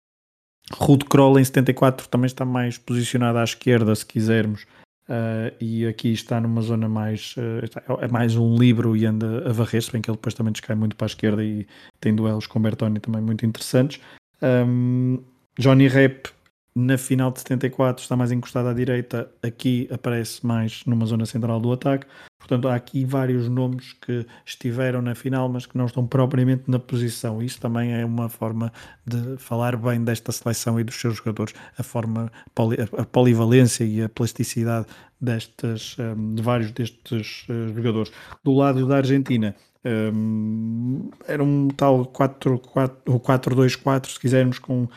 [0.74, 4.66] Rude Kroll em 74 também está mais posicionado à esquerda, se quisermos,
[5.10, 9.52] Uh, e aqui está numa zona mais uh, é mais um livro e anda a
[9.52, 11.68] varrer-se, bem que ele depois também descai muito para a esquerda e
[12.00, 14.00] tem duelos com Bertoni também muito interessantes.
[14.42, 15.20] Um,
[15.60, 16.30] Johnny Rep
[16.76, 21.60] na final de 74 está mais encostado à direita, aqui aparece mais numa zona central
[21.60, 22.08] do ataque.
[22.40, 26.78] Portanto, há aqui vários nomes que estiveram na final, mas que não estão propriamente na
[26.78, 27.42] posição.
[27.42, 28.72] Isso também é uma forma
[29.06, 32.32] de falar bem desta seleção e dos seus jogadores, a forma,
[32.98, 34.88] a polivalência e a plasticidade
[35.22, 38.12] destes, hum, de vários destes eh, jogadores.
[38.44, 39.56] Do lado da Argentina,
[39.86, 44.88] um, era um tal 4-2-4, se quisermos, com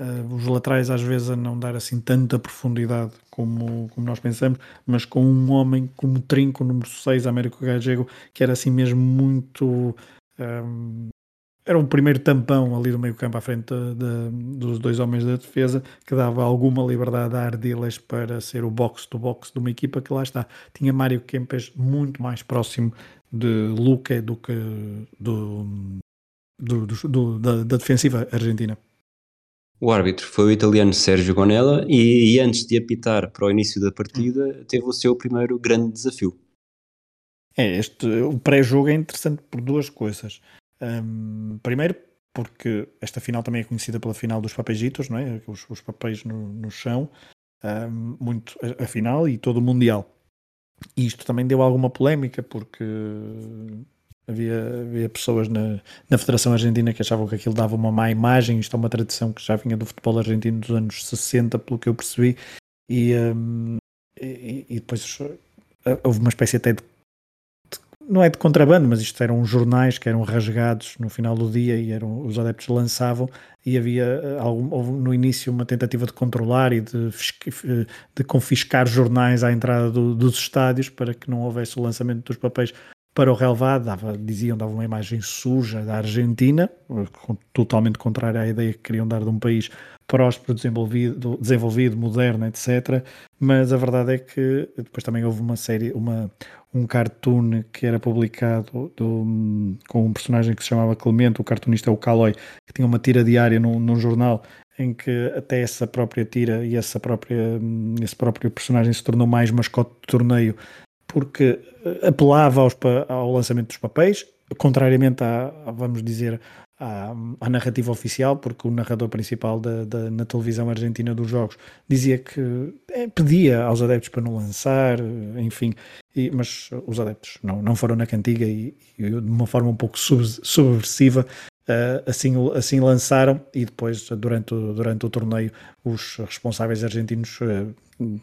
[0.00, 4.58] uh, os laterais às vezes a não dar assim tanta profundidade como, como nós pensamos,
[4.86, 9.94] mas com um homem como Trinco, número 6, Américo Gallego, que era assim mesmo muito.
[10.38, 11.08] Um,
[11.64, 15.24] era um primeiro tampão ali do meio campo à frente de, de, dos dois homens
[15.24, 20.00] da defesa que dava alguma liberdade a Ardiles para ser o box-to-box de uma equipa
[20.00, 20.46] que lá está.
[20.72, 22.92] Tinha Mário Kempes muito mais próximo
[23.30, 24.52] de Luque do que
[25.20, 25.98] do,
[26.58, 28.76] do, do da, da defensiva argentina.
[29.80, 33.80] O árbitro foi o italiano Sérgio Gonella e, e, antes de apitar para o início
[33.80, 36.38] da partida teve o seu primeiro grande desafio.
[37.56, 40.42] É, este, o pré-jogo é interessante por duas coisas.
[40.82, 41.96] Um, primeiro,
[42.34, 45.42] porque esta final também é conhecida pela final dos papeijitos, não é?
[45.46, 47.10] Os, os papéis no, no chão,
[47.64, 50.14] um, muito a, a, final e todo o Mundial.
[50.96, 52.84] E isto também deu alguma polémica, porque
[54.30, 58.60] Havia, havia pessoas na, na Federação Argentina que achavam que aquilo dava uma má imagem.
[58.60, 61.88] Isto é uma tradição que já vinha do futebol argentino dos anos 60, pelo que
[61.88, 62.36] eu percebi.
[62.88, 63.76] E, um,
[64.20, 65.38] e, e, depois uh,
[66.04, 66.82] houve uma espécie até de,
[68.10, 71.76] não é de contrabando, mas isto eram jornais que eram rasgados no final do dia
[71.76, 73.30] e eram, os adeptos lançavam
[73.64, 77.10] e havia eh, algum, no início uma tentativa de controlar e de,
[78.16, 82.36] de confiscar jornais à entrada do, dos estádios para que não houvesse o lançamento dos
[82.36, 82.74] papéis
[83.20, 86.70] para o relevado, dava, diziam, dava uma imagem suja da Argentina,
[87.52, 89.68] totalmente contrária à ideia que queriam dar de um país
[90.06, 93.04] próspero, desenvolvido, desenvolvido moderno, etc.
[93.38, 96.30] Mas a verdade é que depois também houve uma série, uma,
[96.72, 101.90] um cartoon que era publicado do, com um personagem que se chamava Clemente, o cartunista
[101.90, 104.42] é o Caloi, que tinha uma tira diária num, num jornal
[104.78, 107.60] em que até essa própria tira e essa própria,
[108.02, 110.56] esse próprio personagem se tornou mais mascote de torneio
[111.12, 112.76] porque eh, apelava aos,
[113.08, 114.26] ao lançamento dos papéis,
[114.58, 116.40] contrariamente à, vamos dizer,
[116.78, 121.56] à, à, narrativa oficial, porque o narrador principal da, da, na televisão argentina dos jogos
[121.88, 125.74] dizia que é, pedia aos adeptos para não lançar, eh, enfim,
[126.14, 129.76] e, mas os adeptos não, não foram na cantiga e, e de uma forma um
[129.76, 131.26] pouco sub, subversiva
[131.68, 135.52] uh, assim, assim lançaram e depois durante o, durante o torneio
[135.84, 138.20] os responsáveis argentinos uh,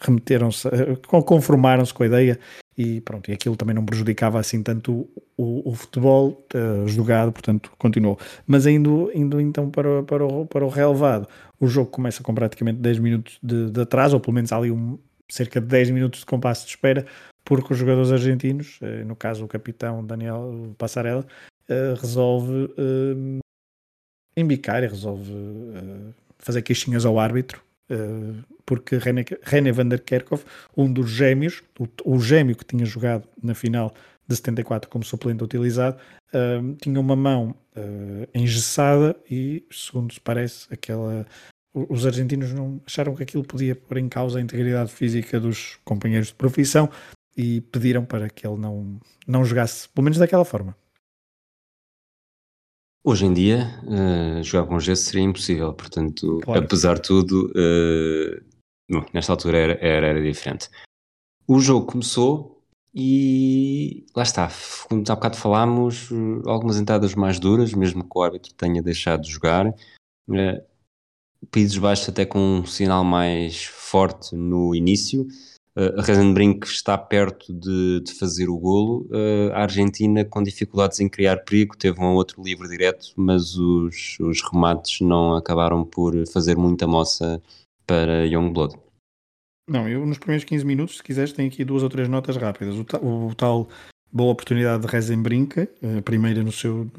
[0.00, 2.38] remeteram-se, eh, conformaram-se com a ideia
[2.76, 7.30] e pronto, e aquilo também não prejudicava assim tanto o, o, o futebol uh, jogado,
[7.30, 8.18] portanto continuou.
[8.46, 11.28] Mas indo, indo então para, para, o, para o relevado,
[11.60, 14.98] o jogo começa com praticamente 10 minutos de, de atraso, ou pelo menos ali um,
[15.28, 17.04] cerca de 10 minutos de compasso de espera,
[17.44, 21.26] porque os jogadores argentinos, uh, no caso o capitão Daniel Passarella,
[21.68, 22.70] uh, resolve
[24.34, 25.30] embicar e resolve
[26.38, 27.62] fazer queixinhas ao árbitro
[28.64, 30.44] porque René, René van der Kerkhoff,
[30.76, 33.92] um dos gêmeos, o, o, gêmeo que tinha jogado na final
[34.28, 35.96] de 74 como suplente utilizado,
[36.32, 41.26] uh, tinha uma mão uh, engessada e, segundo se parece, aquela,
[41.74, 46.28] os argentinos não acharam que aquilo podia pôr em causa a integridade física dos companheiros
[46.28, 46.88] de profissão
[47.36, 50.76] e pediram para que ele não, não jogasse, pelo menos daquela forma.
[53.02, 56.62] Hoje em dia, uh, jogar com gesso seria impossível, portanto, claro.
[56.62, 58.44] apesar de tudo, uh,
[58.90, 60.68] bom, nesta altura era, era, era, diferente.
[61.46, 62.62] O jogo começou
[62.94, 64.50] e lá está,
[64.86, 66.10] como há bocado falámos,
[66.44, 69.66] algumas entradas mais duras, mesmo que o árbitro tenha deixado de jogar.
[70.28, 70.70] Uh,
[71.50, 75.26] Países Baixos até com um sinal mais forte no início,
[75.76, 79.06] Uh, a Reisenbrink está perto de, de fazer o golo.
[79.10, 84.18] Uh, a Argentina, com dificuldades em criar perigo, teve um outro livre direto, mas os,
[84.20, 87.40] os remates não acabaram por fazer muita moça
[87.86, 88.76] para Youngblood.
[89.68, 92.74] Não, eu nos primeiros 15 minutos, se quiseres, tenho aqui duas ou três notas rápidas.
[92.76, 93.68] O, o tal
[94.12, 96.90] boa oportunidade de Rezenbrink, a eh, primeira no seu,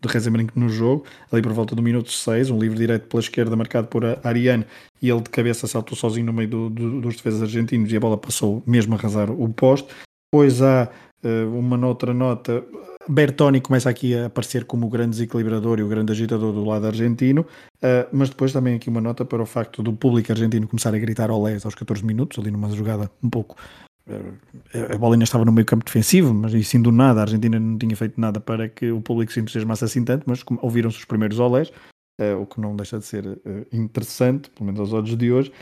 [0.00, 3.56] de Rezenbrink no jogo, ali por volta do minuto 6, um livre direto pela esquerda
[3.56, 4.64] marcado por Ariane
[5.02, 8.00] e ele de cabeça saltou sozinho no meio do, do, dos defesas argentinos e a
[8.00, 9.88] bola passou mesmo a arrasar o poste.
[10.32, 10.88] Depois há
[11.24, 12.64] uh, uma outra nota,
[13.08, 16.86] Bertoni começa aqui a aparecer como o grande desequilibrador e o grande agitador do lado
[16.86, 20.94] argentino, uh, mas depois também aqui uma nota para o facto do público argentino começar
[20.94, 23.56] a gritar olés aos 14 minutos, ali numa jogada um pouco
[24.92, 27.78] a bola ainda estava no meio campo defensivo, mas assim do nada a Argentina não
[27.78, 31.38] tinha feito nada para que o público se entusiasmasse assim tanto, mas ouviram-se os primeiros
[31.38, 31.70] olés,
[32.20, 33.38] uh, o que não deixa de ser uh,
[33.72, 35.52] interessante, pelo menos aos olhos de hoje.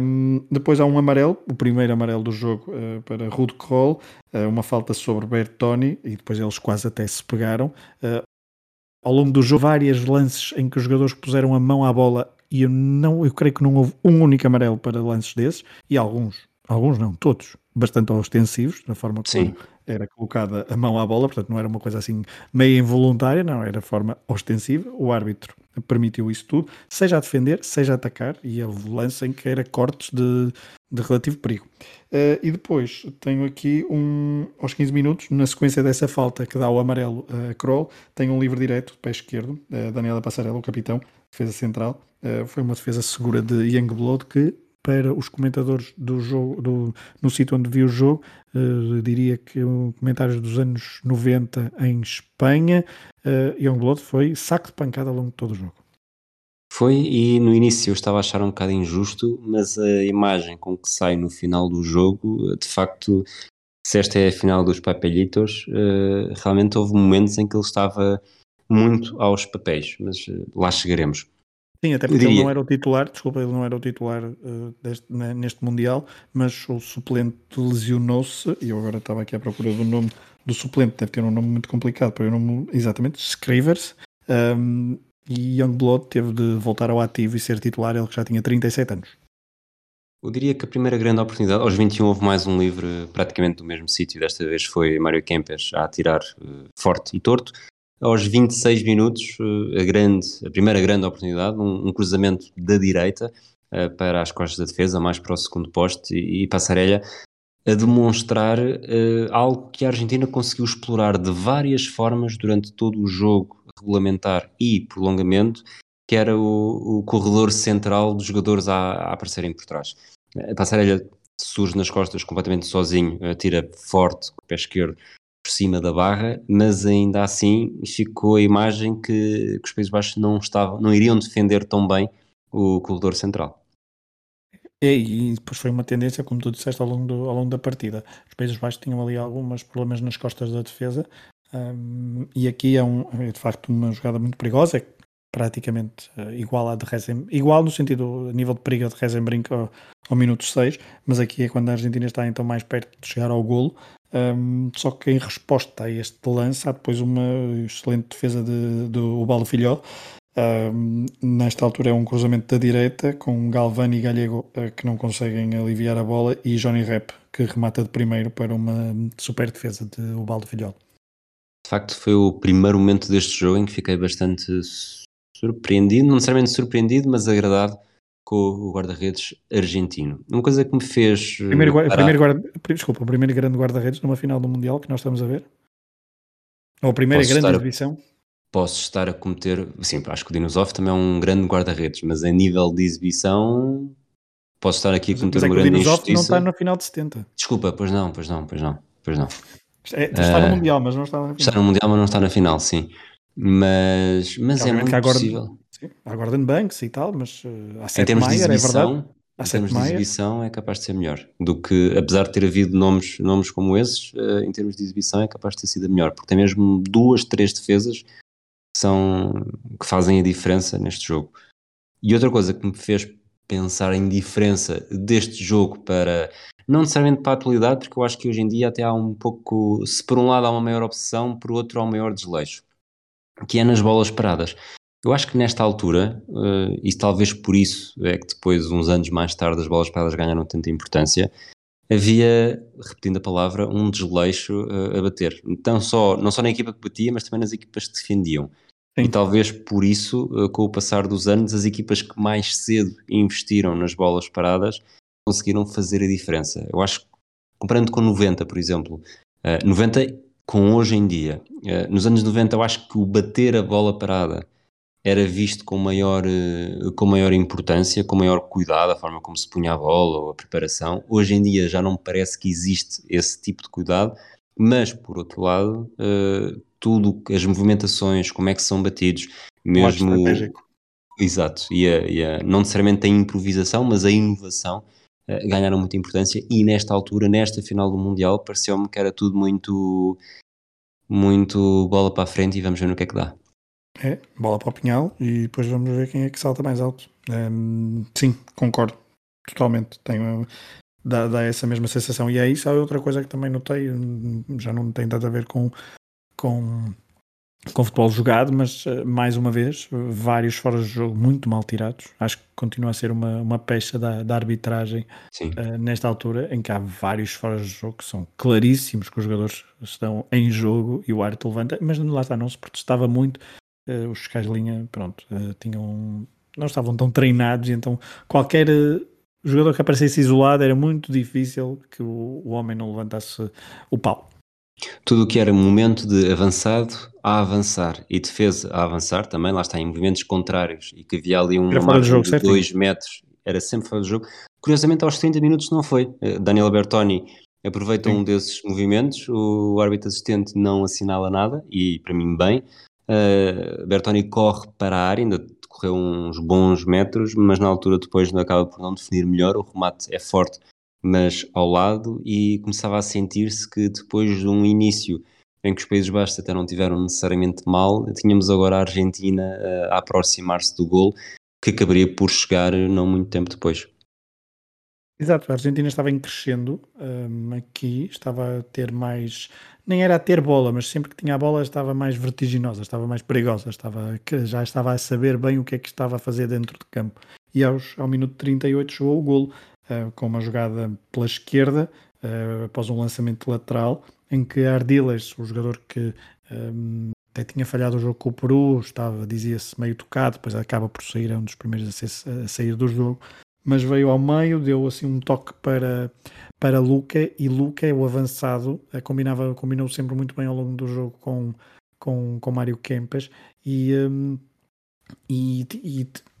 [0.00, 4.00] Um, depois há um amarelo, o primeiro amarelo do jogo uh, para Rude Kroll,
[4.48, 7.72] uma falta sobre Bertoni, e depois eles quase até se pegaram.
[9.04, 12.34] ao longo do jogo, vários lances em que os jogadores puseram a mão à bola
[12.50, 15.96] e eu, não, eu creio que não houve um único amarelo para lances desses, e
[15.96, 19.56] alguns alguns não, todos, bastante ostensivos, na forma como
[19.86, 23.62] era colocada a mão à bola, portanto não era uma coisa assim meio involuntária, não,
[23.62, 24.90] era forma ostensiva.
[24.94, 25.54] O árbitro
[25.88, 29.64] permitiu isso tudo, seja a defender, seja a atacar, e houve lance em que era
[29.64, 30.52] cortes de,
[30.90, 31.66] de relativo perigo.
[32.12, 36.70] Uh, e depois tenho aqui um, aos 15 minutos, na sequência dessa falta que dá
[36.70, 41.00] o amarelo a Kroll, tem um livre direto, pé esquerdo, uh, Daniela Passarella, o capitão,
[41.30, 42.00] defesa central.
[42.22, 47.30] Uh, foi uma defesa segura de Youngblood que para os comentadores do jogo, do, no
[47.30, 48.22] sítio onde vi o jogo,
[48.54, 49.60] uh, diria que
[49.98, 52.84] comentários dos anos 90 em Espanha,
[53.24, 55.74] uh, Youngblood foi saco de pancada ao longo de todo o jogo.
[56.70, 60.76] Foi, e no início eu estava a achar um bocado injusto, mas a imagem com
[60.76, 63.24] que sai no final do jogo, de facto,
[63.86, 68.20] se esta é a final dos papelitos, uh, realmente houve momentos em que ele estava
[68.68, 71.26] muito aos papéis, mas lá chegaremos.
[71.84, 74.74] Sim, até porque ele não era o titular, desculpa, ele não era o titular uh,
[74.82, 79.70] deste, né, neste Mundial, mas o suplente lesionou-se, e eu agora estava aqui à procura
[79.70, 80.10] do nome
[80.46, 83.94] do suplente, deve ter um nome muito complicado, para eu não exatamente, Scrivers,
[84.56, 84.96] um,
[85.28, 88.94] e Youngblood teve de voltar ao ativo e ser titular, ele que já tinha 37
[88.94, 89.10] anos.
[90.22, 93.64] Eu diria que a primeira grande oportunidade, aos 21 houve mais um livre praticamente do
[93.64, 97.52] mesmo sítio, desta vez foi Mário Kempes a atirar uh, forte e torto.
[98.04, 103.32] Aos 26 minutos, uh, a, grande, a primeira grande oportunidade, um, um cruzamento da direita
[103.72, 107.00] uh, para as costas da defesa, mais para o segundo poste, e, e Passarelha
[107.66, 108.58] a demonstrar
[109.32, 114.82] algo que a Argentina conseguiu explorar de várias formas durante todo o jogo regulamentar e
[114.82, 115.64] prolongamento,
[116.06, 119.94] que era o, o corredor central dos jogadores a, a aparecerem por trás.
[120.36, 121.08] A Passarelha
[121.40, 124.94] surge nas costas completamente sozinho, tira forte com o pé esquerdo
[125.44, 130.16] por cima da barra, mas ainda assim ficou a imagem que, que os Países Baixos
[130.16, 132.08] não estavam, não iriam defender tão bem
[132.50, 133.62] o corredor central.
[134.82, 138.04] E, depois foi uma tendência, como tu disseste, ao longo, do, ao longo da partida.
[138.26, 141.06] Os Países Baixos tinham ali alguns problemas nas costas da defesa,
[141.52, 144.86] um, e aqui é, um, é de facto uma jogada muito perigosa, é
[145.30, 149.52] praticamente uh, igual à de Rezem, igual no sentido, a nível de perigo de Rezenbrink
[149.52, 149.70] ao,
[150.08, 153.30] ao minuto 6, mas aqui é quando a Argentina está então mais perto de chegar
[153.30, 153.74] ao golo,
[154.14, 157.22] um, só que em resposta a este lance há depois uma
[157.64, 159.80] excelente defesa de, do Ubaldo Filhó,
[160.36, 164.96] um, nesta altura é um cruzamento da direita com Galvani e Gallego uh, que não
[164.96, 169.84] conseguem aliviar a bola e Johnny Rep que remata de primeiro para uma super defesa
[169.84, 170.70] de Ubaldo Filhó.
[171.64, 174.44] De facto foi o primeiro momento deste jogo em que fiquei bastante
[175.36, 177.78] surpreendido, não necessariamente surpreendido, mas agradado
[178.24, 180.24] com o guarda-redes argentino.
[180.32, 181.36] Uma coisa que me fez.
[181.40, 181.94] Eh, primeiro, parar...
[181.94, 185.26] primeiro guarda, desculpa, o primeiro grande guarda-redes numa final do Mundial que nós estamos a
[185.26, 185.44] ver?
[186.82, 187.98] Ou a primeira posso grande exibição?
[188.50, 189.68] Posso estar a cometer.
[189.82, 193.94] Sim, acho que o Dinosov também é um grande guarda-redes, mas a nível de exibição.
[194.58, 196.12] Posso estar aqui a cometer mas é uma grande injustiça.
[196.12, 197.26] não está na final de 70.
[197.36, 198.78] Desculpa, pois não, pois não, pois não.
[199.02, 199.28] Pois não.
[199.92, 201.36] É, está no uh, Mundial, mas não está na final.
[201.38, 202.88] Está no Mundial, mas não está na final, sim.
[203.36, 205.58] Mas, mas é muito agora, possível.
[206.04, 208.14] Há Gordon Banks e tal, mas uh, há Seth é
[208.58, 209.04] verdade.
[209.36, 212.76] Em termos de exibição é capaz de ser melhor do que, apesar de ter havido
[212.76, 216.12] nomes, nomes como esses, uh, em termos de exibição é capaz de ter sido melhor,
[216.12, 219.32] porque tem mesmo duas, três defesas que, são,
[219.80, 221.32] que fazem a diferença neste jogo.
[222.02, 223.08] E outra coisa que me fez
[223.48, 226.30] pensar em diferença deste jogo para,
[226.66, 229.14] não necessariamente para a atualidade, porque eu acho que hoje em dia até há um
[229.14, 232.62] pouco, se por um lado há uma maior obsessão, por outro há um maior desleixo
[233.48, 234.54] que é nas bolas paradas.
[235.04, 239.10] Eu acho que nesta altura, uh, e talvez por isso é que depois, uns anos
[239.10, 241.30] mais tarde, as bolas paradas ganharam tanta importância,
[241.92, 245.38] havia, repetindo a palavra, um desleixo uh, a bater.
[245.46, 248.50] Então, só, não só na equipa que batia, mas também nas equipas que defendiam.
[248.98, 249.04] Sim.
[249.04, 252.94] E talvez por isso, uh, com o passar dos anos, as equipas que mais cedo
[253.06, 254.80] investiram nas bolas paradas
[255.26, 256.66] conseguiram fazer a diferença.
[256.72, 257.06] Eu acho que,
[257.58, 259.02] comparando com 90, por exemplo,
[259.44, 261.42] uh, 90 com hoje em dia.
[261.88, 264.46] Nos anos 90 eu acho que o bater a bola parada
[265.04, 269.48] era visto com maior, uh, com maior importância, com maior cuidado, a forma como se
[269.48, 271.04] punha a bola ou a preparação.
[271.08, 274.16] Hoje em dia já não me parece que existe esse tipo de cuidado,
[274.58, 279.28] mas por outro lado, uh, tudo, as movimentações, como é que são batidos,
[279.62, 280.24] mesmo.
[281.20, 284.82] Exato, e, a, e a, não necessariamente a improvisação, mas a inovação
[285.28, 289.36] uh, ganharam muita importância e nesta altura, nesta final do Mundial, pareceu-me que era tudo
[289.36, 290.16] muito,
[291.06, 293.34] muito bola para a frente e vamos ver no que é que dá.
[294.02, 297.08] É, bola para o Pinhal e depois vamos ver quem é que salta mais alto.
[297.30, 298.96] Um, sim, concordo,
[299.46, 299.98] totalmente.
[300.00, 300.46] Tenho,
[301.04, 302.30] dá, dá essa mesma sensação.
[302.30, 303.88] E é isso, há outra coisa que também notei,
[304.58, 305.70] já não tem nada a ver com,
[306.36, 306.92] com
[307.72, 312.08] com futebol jogado, mas eh, mais uma vez, vários fora de jogo muito mal tirados.
[312.20, 315.06] Acho que continua a ser uma, uma peça da, da arbitragem
[315.42, 319.24] uh, nesta altura, em que há vários fora de jogo que são claríssimos que os
[319.24, 323.40] jogadores estão em jogo e o árbitro levanta, mas lá está, não se protestava muito.
[323.86, 328.66] Uh, os fiscais de linha, pronto, uh, tinham, não estavam tão treinados, então qualquer
[329.44, 333.50] jogador que aparecesse isolado era muito difícil que o, o homem não levantasse
[333.90, 334.30] o pau.
[335.04, 339.60] Tudo o que era momento de avançado a avançar e defesa a avançar também, lá
[339.60, 343.88] está, em movimentos contrários e que havia ali um margem de 2 metros, era sempre
[343.88, 344.26] fora do jogo.
[344.60, 346.12] Curiosamente, aos 30 minutos não foi.
[346.20, 347.24] Eh, Daniel Bertoni
[347.64, 348.16] aproveita Sim.
[348.16, 352.62] um desses movimentos, o árbitro assistente não assinala nada e para mim bem.
[353.08, 358.34] Uh, Bertoni corre para a área, ainda correu uns bons metros, mas na altura depois
[358.34, 359.56] acaba por não definir melhor.
[359.56, 360.58] O remate é forte
[361.04, 365.22] mas ao lado, e começava a sentir-se que depois de um início
[365.62, 369.88] em que os Países Baixos até não tiveram necessariamente mal, tínhamos agora a Argentina eh,
[369.90, 371.14] a aproximar-se do gol,
[371.62, 373.86] que acabaria por chegar não muito tempo depois.
[375.20, 379.48] Exato, a Argentina estava em crescendo um, aqui, estava a ter mais,
[379.86, 383.06] nem era a ter bola, mas sempre que tinha a bola estava mais vertiginosa, estava
[383.06, 386.48] mais perigosa, estava, já estava a saber bem o que é que estava a fazer
[386.48, 387.20] dentro de campo.
[387.54, 389.52] E aos, ao minuto 38 chegou o golo,
[389.90, 391.90] uh, com uma jogada pela esquerda,
[392.22, 396.14] uh, após um lançamento lateral, em que Ardiles, o jogador que
[396.50, 400.88] um, até tinha falhado o jogo com o Peru, estava, dizia-se, meio tocado, depois acaba
[400.88, 403.20] por sair, é um dos primeiros a, ser, a sair do jogo,
[403.64, 406.10] mas veio ao meio, deu assim um toque para,
[406.60, 411.16] para Luca e Luca, o avançado, combinava, combinou sempre muito bem ao longo do jogo
[411.20, 411.54] com,
[411.98, 413.30] com, com Mário Kempes
[413.64, 414.38] e, um,
[415.28, 415.66] e,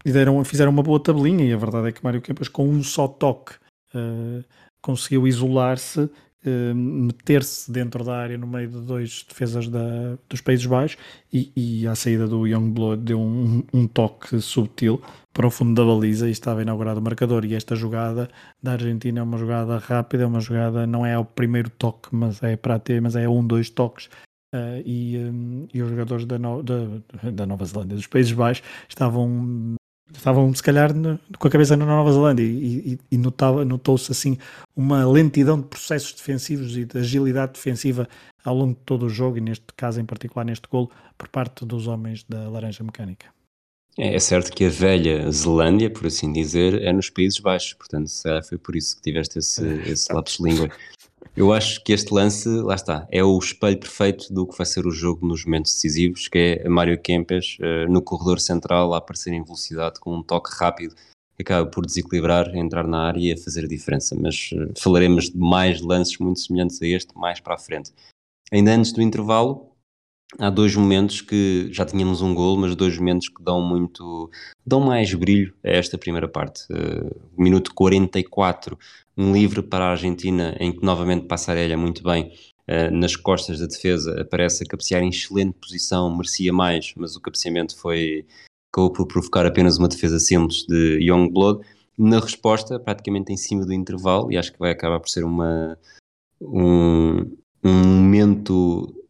[0.04, 2.82] e, deram, fizeram uma boa tabelinha e a verdade é que Mário Kempes com um
[2.82, 3.54] só toque
[3.94, 4.44] uh,
[4.82, 6.10] conseguiu isolar-se
[6.46, 10.98] Uh, meter-se dentro da área no meio de dois defesas da, dos Países Baixos
[11.32, 15.00] e, e à saída do Youngblood deu um, um, toque subtil
[15.32, 17.44] para o fundo da baliza e estava inaugurado o marcador.
[17.46, 18.28] E esta jogada
[18.62, 22.42] da Argentina é uma jogada rápida, é uma jogada, não é o primeiro toque, mas
[22.42, 24.10] é para ter, mas é um, dois toques.
[24.54, 26.74] Uh, e, um, e, os jogadores da, no, da,
[27.32, 29.74] da, Nova Zelândia, dos Países Baixos, estavam,
[30.16, 34.36] estavam se calhar no, com a cabeça na Nova Zelândia e, e, e notou-se assim
[34.76, 38.08] uma lentidão de processos defensivos e de agilidade defensiva
[38.44, 41.64] ao longo de todo o jogo e neste caso em particular neste golo por parte
[41.64, 43.26] dos homens da Laranja Mecânica.
[43.96, 48.10] É, é certo que a velha Zelândia, por assim dizer, é nos Países Baixos, portanto,
[48.48, 50.70] foi por isso que tiveste esse, esse lapso de língua.
[51.36, 54.86] Eu acho que este lance, lá está, é o espelho perfeito do que vai ser
[54.86, 59.32] o jogo nos momentos decisivos, que é Mário Kempes uh, no corredor central a aparecer
[59.32, 60.94] em velocidade com um toque rápido
[61.36, 64.14] que acaba por desequilibrar, entrar na área e fazer a diferença.
[64.14, 67.92] Mas uh, falaremos de mais lances muito semelhantes a este mais para a frente.
[68.52, 69.73] Ainda antes do intervalo,
[70.38, 74.30] há dois momentos que já tínhamos um gol, mas dois momentos que dão muito,
[74.66, 76.64] dão mais brilho a esta primeira parte.
[76.72, 78.78] Uh, minuto 44,
[79.16, 82.32] um livre para a Argentina, em que novamente Passarelha muito bem
[82.68, 87.20] uh, nas costas da defesa, aparece a cabecear em excelente posição, merecia mais, mas o
[87.20, 88.26] cabeceamento foi
[88.72, 91.64] acabou por provocar apenas uma defesa simples de Youngblood.
[91.96, 95.78] Na resposta, praticamente em cima do intervalo, e acho que vai acabar por ser uma,
[96.40, 97.20] um,
[97.62, 99.03] um momento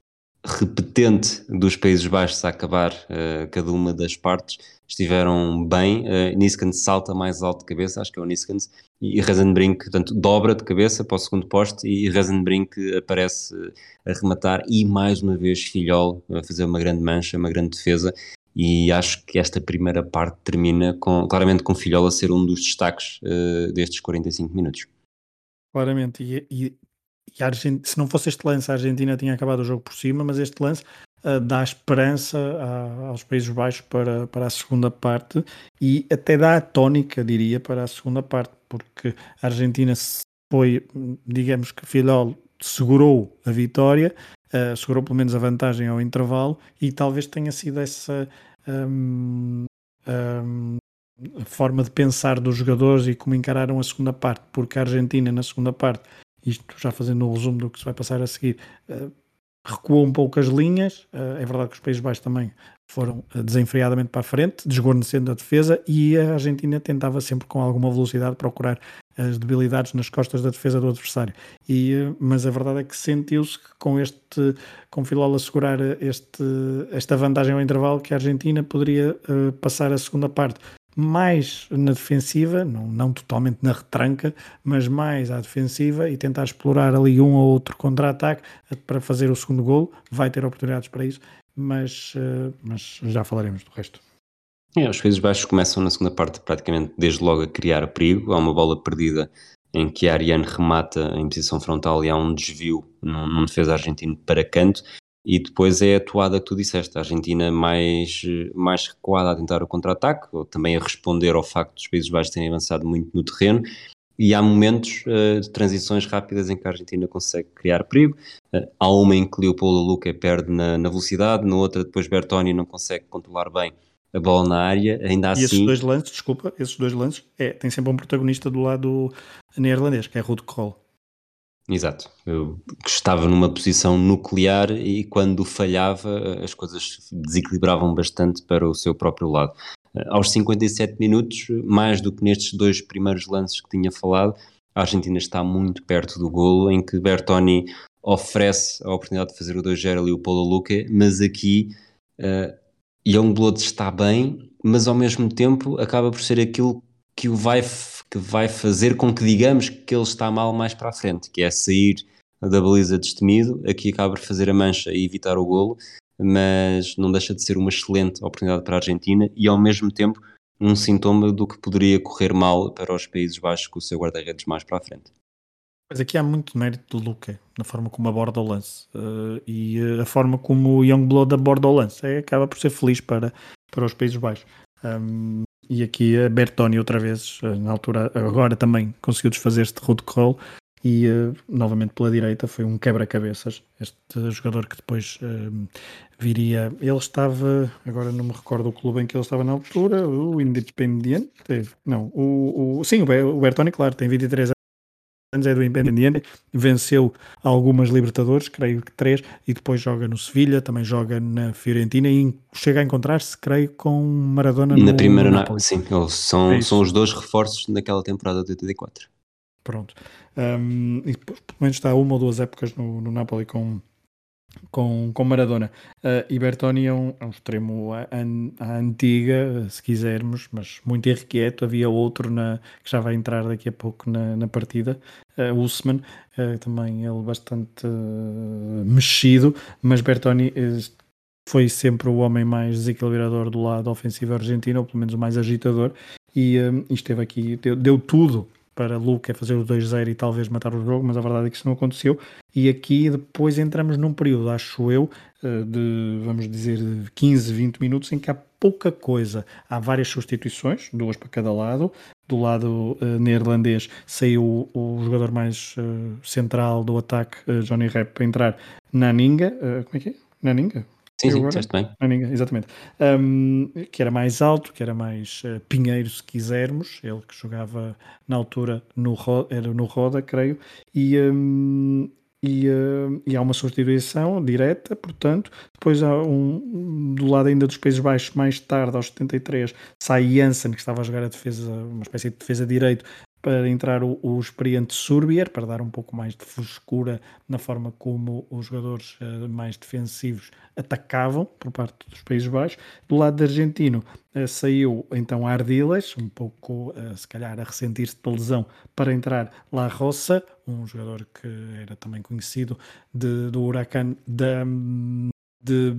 [0.45, 6.05] repetente dos Países Baixos a acabar uh, cada uma das partes estiveram bem.
[6.07, 8.70] Uh, Niskans salta mais alto de cabeça, acho que é o Niskans,
[9.01, 13.55] e Rezenbrink, portanto, dobra de cabeça para o segundo poste e Rezenbrink aparece
[14.07, 18.12] a rematar e mais uma vez Filhol a fazer uma grande mancha, uma grande defesa.
[18.57, 22.61] E acho que esta primeira parte termina com, claramente com Filhol a ser um dos
[22.61, 24.86] destaques uh, destes 45 minutos.
[25.72, 26.74] Claramente, e, e
[27.39, 30.39] e se não fosse este lance, a Argentina tinha acabado o jogo por cima, mas
[30.39, 30.82] este lance
[31.24, 35.45] uh, dá esperança a, aos Países Baixos para, para a segunda parte
[35.80, 39.95] e até dá a tónica, diria, para a segunda parte, porque a Argentina
[40.53, 40.87] foi,
[41.26, 44.14] digamos que Filhol segurou a vitória,
[44.53, 48.28] uh, segurou pelo menos a vantagem ao intervalo e talvez tenha sido essa.
[48.66, 49.66] Um,
[50.07, 50.76] um,
[51.41, 55.30] a forma de pensar dos jogadores e como encararam a segunda parte, porque a Argentina
[55.30, 56.03] na segunda parte
[56.45, 58.57] isto já fazendo um resumo do que se vai passar a seguir,
[58.88, 59.11] uh,
[59.66, 62.53] recuou um pouco as linhas, uh, é verdade que os Países Baixos também
[62.86, 67.61] foram uh, desenfreadamente para a frente, desguarnecendo a defesa e a Argentina tentava sempre com
[67.61, 68.78] alguma velocidade procurar
[69.16, 71.32] as debilidades nas costas da defesa do adversário.
[71.68, 74.55] E, mas a verdade é que sentiu-se que com este,
[74.90, 76.42] com Filol segurar este,
[76.90, 79.16] esta vantagem ao intervalo, que a Argentina poderia
[79.61, 80.59] passar a segunda parte
[80.97, 86.95] mais na defensiva, não, não totalmente na retranca, mas mais à defensiva e tentar explorar
[86.95, 88.42] ali um ou outro contra-ataque
[88.86, 89.92] para fazer o segundo gol.
[90.11, 91.20] Vai ter oportunidades para isso,
[91.57, 94.01] mas, uh, mas já falaremos do resto.
[94.76, 98.32] É, os Países Baixos começam na segunda parte praticamente desde logo a criar perigo.
[98.32, 99.30] Há uma bola perdida
[99.72, 103.72] em que a Ariane remata em posição frontal e há um desvio num, num defesa
[103.72, 104.82] argentino para canto
[105.25, 108.22] e depois é a atuada que tu disseste, a Argentina mais,
[108.55, 112.33] mais recuada a tentar o contra-ataque, ou também a responder ao facto dos Países Baixos
[112.33, 113.62] terem avançado muito no terreno,
[114.18, 118.16] e há momentos uh, de transições rápidas em que a Argentina consegue criar perigo.
[118.55, 122.53] Uh, há uma em que Leopoldo Luca perde na, na velocidade, na outra depois Bertoni
[122.53, 123.72] não consegue controlar bem
[124.12, 125.43] a bola na área, ainda assim...
[125.43, 129.12] E esses dois lances, desculpa, esses dois lances, é, tem sempre um protagonista do lado
[129.57, 130.84] neerlandês, que é Ruud Krol.
[131.69, 132.11] Exato.
[132.27, 138.95] Eu estava numa posição nuclear e quando falhava as coisas desequilibravam bastante para o seu
[138.95, 139.53] próprio lado.
[140.09, 144.35] Aos 57 minutos, mais do que nestes dois primeiros lances que tinha falado,
[144.75, 147.65] a Argentina está muito perto do golo, em que Bertoni
[148.03, 151.71] oferece a oportunidade de fazer o 2-0 ali o Paulo Luca, mas aqui
[152.21, 152.53] uh,
[153.07, 156.83] Youngblood está bem, mas ao mesmo tempo acaba por ser aquilo
[157.17, 157.62] que o vai
[158.15, 161.43] que vai fazer com que digamos que ele está mal mais para a frente, que
[161.43, 161.97] é sair
[162.41, 165.77] da baliza destemido, aqui acaba por fazer a mancha e evitar o golo,
[166.17, 170.21] mas não deixa de ser uma excelente oportunidade para a Argentina e ao mesmo tempo
[170.61, 174.45] um sintoma do que poderia correr mal para os Países Baixos com o seu guarda-redes
[174.45, 175.11] mais para a frente.
[175.91, 179.81] Mas aqui há muito mérito do Luca, na forma como aborda o lance uh, e
[179.81, 182.07] uh, a forma como o Youngblood aborda o lance.
[182.07, 183.33] É, acaba por ser feliz para,
[183.73, 184.47] para os Países Baixos.
[184.85, 190.03] Um, e aqui a Bertoni outra vez, uh, na altura, agora também conseguiu desfazer-se de
[190.05, 190.39] Kroll
[190.85, 191.07] e
[191.49, 193.62] novamente pela direita foi um quebra-cabeças.
[193.81, 195.19] Este jogador que depois
[196.19, 200.07] viria, ele estava, agora não me recordo o clube em que ele estava na altura,
[200.07, 201.33] o Independiente,
[201.87, 204.53] não, o, o sim, o Bertoni, claro, tem 23
[205.35, 206.22] anos, é do Independiente,
[206.53, 207.12] venceu
[207.43, 212.35] algumas Libertadores, creio que três, e depois joga no Sevilha, também joga na Fiorentina e
[212.53, 216.93] chega a encontrar-se, creio, com Maradona na no, primeira, no sim, são, é são os
[216.93, 219.09] dois reforços naquela temporada de 84.
[219.62, 219.95] Pronto.
[220.37, 223.80] Um, e pelo menos está uma ou duas épocas no, no Napoli com
[224.70, 225.70] com, com Maradona.
[225.98, 231.64] Uh, e Bertoni é um, é um extremo à, antiga, se quisermos, mas muito irrequieto.
[231.64, 234.98] Havia outro na, que já vai entrar daqui a pouco na, na partida,
[235.38, 236.00] uh, Usman,
[236.38, 240.52] uh, também ele bastante uh, mexido, mas Bertoni
[241.48, 245.36] foi sempre o homem mais desequilibrador do lado ofensivo argentino, ou pelo menos o mais
[245.36, 245.92] agitador,
[246.34, 246.57] e,
[246.88, 250.75] e esteve aqui, deu, deu tudo para Luca é fazer o 2-0 e talvez matar
[250.75, 252.18] o jogo, mas a verdade é que isso não aconteceu.
[252.55, 255.11] E aqui depois entramos num período, acho eu,
[255.43, 256.79] eh, de vamos dizer
[257.14, 259.45] 15, 20 minutos em que há pouca coisa.
[259.68, 261.93] Há várias substituições, duas para cada lado.
[262.27, 267.87] Do lado uh, neerlandês saiu o, o jogador mais uh, central do ataque, uh, Johnny
[267.87, 268.57] Rep, para entrar
[268.91, 269.51] Naninga.
[269.51, 270.14] como é que é?
[270.43, 270.87] Naninga?
[271.21, 271.61] Sim, sim, agora?
[271.73, 271.89] bem.
[272.01, 272.67] Naninga, exatamente.
[273.01, 277.01] Um, que era mais alto, que era mais uh, pinheiro, se quisermos.
[277.05, 277.97] Ele que jogava
[278.27, 279.17] na altura no,
[279.49, 280.59] era no Roda, creio.
[280.93, 282.11] E, um,
[282.43, 287.77] e, uh, e, há uma substituição direta, portanto, depois há um, do lado ainda dos
[287.77, 292.03] Países Baixos, mais tarde, aos 73, sai Janssen, que estava a jogar a defesa, uma
[292.03, 293.05] espécie de defesa direito,
[293.45, 297.92] para entrar o, o experiente Surbier, para dar um pouco mais de frescura na forma
[297.99, 302.78] como os jogadores uh, mais defensivos atacavam por parte dos Países Baixos.
[303.07, 304.03] Do lado argentino
[304.34, 308.64] uh, saiu então Ardiles, um pouco uh, se calhar a ressentir-se da lesão,
[308.97, 311.47] para entrar La Roça, um jogador que
[311.82, 312.78] era também conhecido
[313.12, 314.64] de, do Huracan de,
[315.62, 315.95] de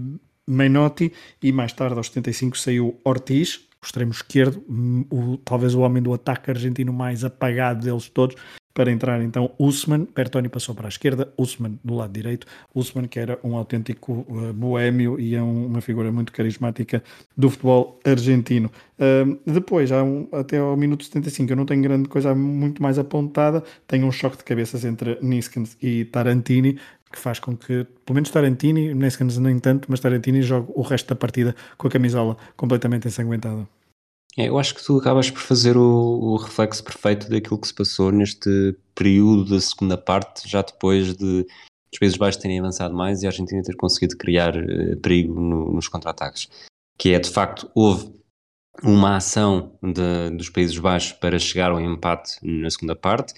[0.47, 6.01] Menotti, e mais tarde aos 75 saiu Ortiz, extremo esquerdo, hum, o, talvez o homem
[6.01, 8.35] do ataque argentino mais apagado deles todos,
[8.75, 13.17] para entrar então Usman, Bertoni passou para a esquerda, Usman do lado direito, Usman que
[13.17, 17.01] era um autêntico uh, boêmio e é um, uma figura muito carismática
[17.37, 18.69] do futebol argentino.
[18.99, 23.63] Uh, depois, um, até ao minuto 75, eu não tenho grande coisa muito mais apontada,
[23.87, 26.77] tenho um choque de cabeças entre Niskens e Tarantini,
[27.09, 31.07] que faz com que, pelo menos Tarantini, Niskens nem tanto, mas Tarantini jogue o resto
[31.07, 33.65] da partida com a camisola completamente ensanguentada.
[34.37, 37.73] É, eu acho que tu acabas por fazer o, o, reflexo perfeito daquilo que se
[37.73, 41.45] passou neste período da segunda parte, já depois de
[41.93, 45.71] os Países Baixos terem avançado mais e a Argentina ter conseguido criar uh, perigo no,
[45.71, 46.49] nos contra-ataques.
[46.97, 48.13] Que é, de facto, houve
[48.83, 53.33] uma ação de, dos Países Baixos para chegar ao empate na segunda parte,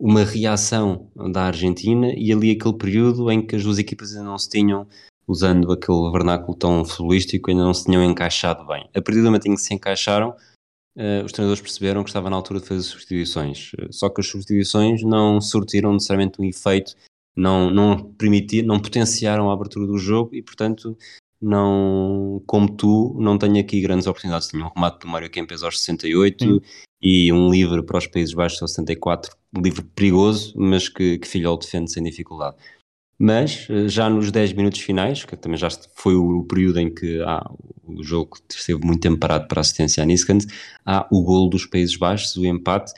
[0.00, 4.38] uma reação da Argentina e ali aquele período em que as duas equipas ainda não
[4.38, 4.88] se tinham
[5.30, 8.88] usando aquele vernáculo tão futbolístico, ainda não se tinham encaixado bem.
[8.94, 12.36] A partir do momento em que se encaixaram, uh, os treinadores perceberam que estava na
[12.36, 13.72] altura de fazer substituições.
[13.74, 16.96] Uh, só que as substituições não surtiram necessariamente um efeito,
[17.36, 20.96] não, não permitiram, não potenciaram a abertura do jogo e, portanto,
[21.40, 24.48] não, como tu, não tenho aqui grandes oportunidades.
[24.48, 26.60] Tinha um remate do Mário Kempes aos 68 Sim.
[27.00, 31.28] e um livre para os Países Baixos aos 74, um livre perigoso, mas que, que
[31.28, 32.56] Filhol defende sem dificuldade.
[33.22, 37.20] Mas eh, já nos 10 minutos finais, que também já foi o período em que
[37.84, 40.46] o jogo esteve muito tempo parado para assistência a Niskans,
[40.86, 42.94] há o golo dos Países Baixos, o empate,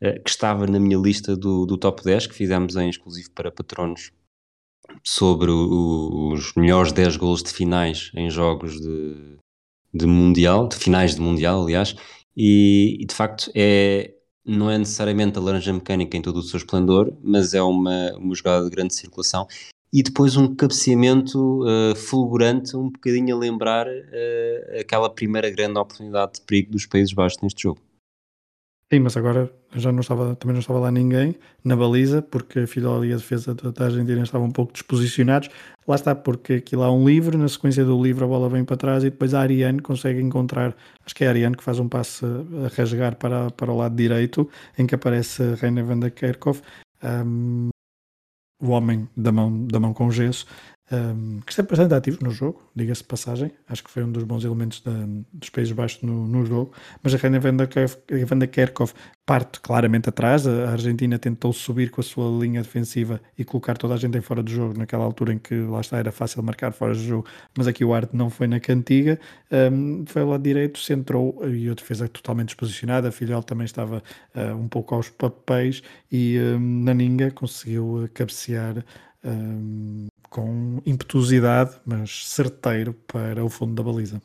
[0.00, 3.52] eh, que estava na minha lista do, do top 10, que fizemos em exclusivo para
[3.52, 4.12] patronos,
[5.04, 9.36] sobre o, os melhores 10 golos de finais em jogos de,
[9.92, 11.94] de Mundial, de finais de Mundial, aliás,
[12.34, 14.15] e, e de facto é,
[14.46, 18.34] não é necessariamente a laranja mecânica em todo o seu esplendor, mas é uma, uma
[18.34, 19.46] jogada de grande circulação
[19.92, 26.34] e depois um cabeceamento uh, fulgurante, um bocadinho a lembrar uh, aquela primeira grande oportunidade
[26.34, 27.80] de perigo dos Países Baixos neste jogo.
[28.92, 31.34] Sim, mas agora já não estava, também não estava lá ninguém
[31.64, 35.48] na baliza, porque a Fidel e a defesa da Argentina estavam um pouco desposicionados.
[35.88, 38.76] Lá está, porque aquilo há um livro, na sequência do livro a bola vem para
[38.76, 41.88] trás e depois a Ariane consegue encontrar, acho que é a Ariane que faz um
[41.88, 46.62] passe a rasgar para, para o lado direito, em que aparece Reina van der Kerkhoff,
[47.02, 47.70] um,
[48.62, 50.46] o homem da mão, da mão com gesso,
[50.92, 53.50] um, que esteve bastante ativo no jogo, diga-se passagem.
[53.68, 54.92] Acho que foi um dos bons elementos da,
[55.32, 56.72] dos Países Baixos no, no jogo.
[57.02, 58.92] Mas a Reina Vanda Kerkov
[59.24, 60.46] parte claramente atrás.
[60.46, 64.20] A Argentina tentou subir com a sua linha defensiva e colocar toda a gente em
[64.20, 67.26] fora do jogo, naquela altura em que lá está era fácil marcar fora do jogo.
[67.58, 69.18] Mas aqui o arte não foi na cantiga.
[69.50, 73.08] Um, foi lado direito, centrou e a defesa totalmente desposicionada.
[73.08, 74.00] A Filhol também estava
[74.36, 75.82] uh, um pouco aos papéis
[76.12, 78.84] e um, Naninga conseguiu cabecear.
[79.24, 84.20] Um, com impetuosidade, mas certeiro para o fundo da baliza.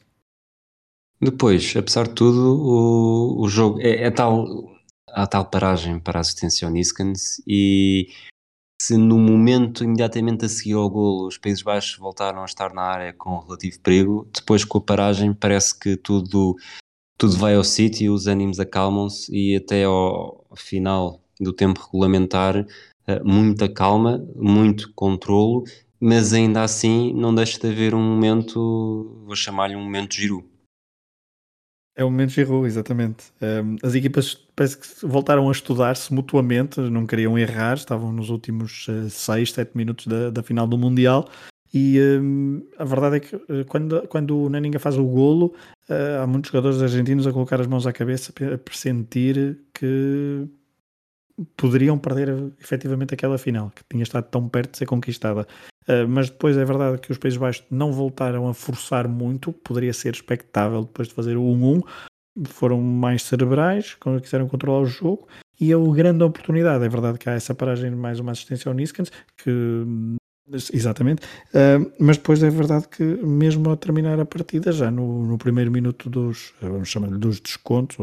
[1.19, 4.45] Depois, apesar de tudo, o, o jogo é, é tal
[5.13, 8.07] a tal paragem para a assistência ao Niskans e
[8.81, 12.81] se no momento imediatamente a seguir ao golo os Países Baixos voltaram a estar na
[12.81, 16.55] área com relativo perigo, depois com a paragem parece que tudo,
[17.17, 22.65] tudo vai ao sítio, os ânimos acalmam-se e até ao final do tempo regulamentar
[23.07, 25.63] eh, muita calma, muito controlo
[26.01, 30.43] mas ainda assim não deixa de haver um momento, vou chamar-lhe um momento giro.
[31.95, 33.25] É o momento giro, exatamente.
[33.39, 38.87] Um, as equipas parece que voltaram a estudar-se mutuamente, não queriam errar, estavam nos últimos
[39.09, 41.29] 6, uh, 7 minutos da, da, final do Mundial.
[41.71, 45.53] E um, a verdade é que uh, quando, quando o Naninga faz o golo,
[45.87, 50.47] uh, há muitos jogadores argentinos a colocar as mãos à cabeça a pressentir que
[51.55, 52.29] poderiam perder
[52.59, 55.47] efetivamente aquela final, que tinha estado tão perto de ser conquistada.
[55.87, 59.93] Uh, mas depois é verdade que os Países Baixos não voltaram a forçar muito, poderia
[59.93, 61.81] ser expectável depois de fazer o 1-1,
[62.45, 65.27] foram mais cerebrais, quiseram controlar o jogo,
[65.59, 66.83] e é uma grande oportunidade.
[66.83, 69.75] É verdade que há essa paragem, mais uma assistência ao Niskans, que
[70.73, 75.37] Exatamente, uh, mas depois é verdade que mesmo a terminar a partida, já no, no
[75.37, 77.97] primeiro minuto dos, vamos chamar-lhe dos descontos,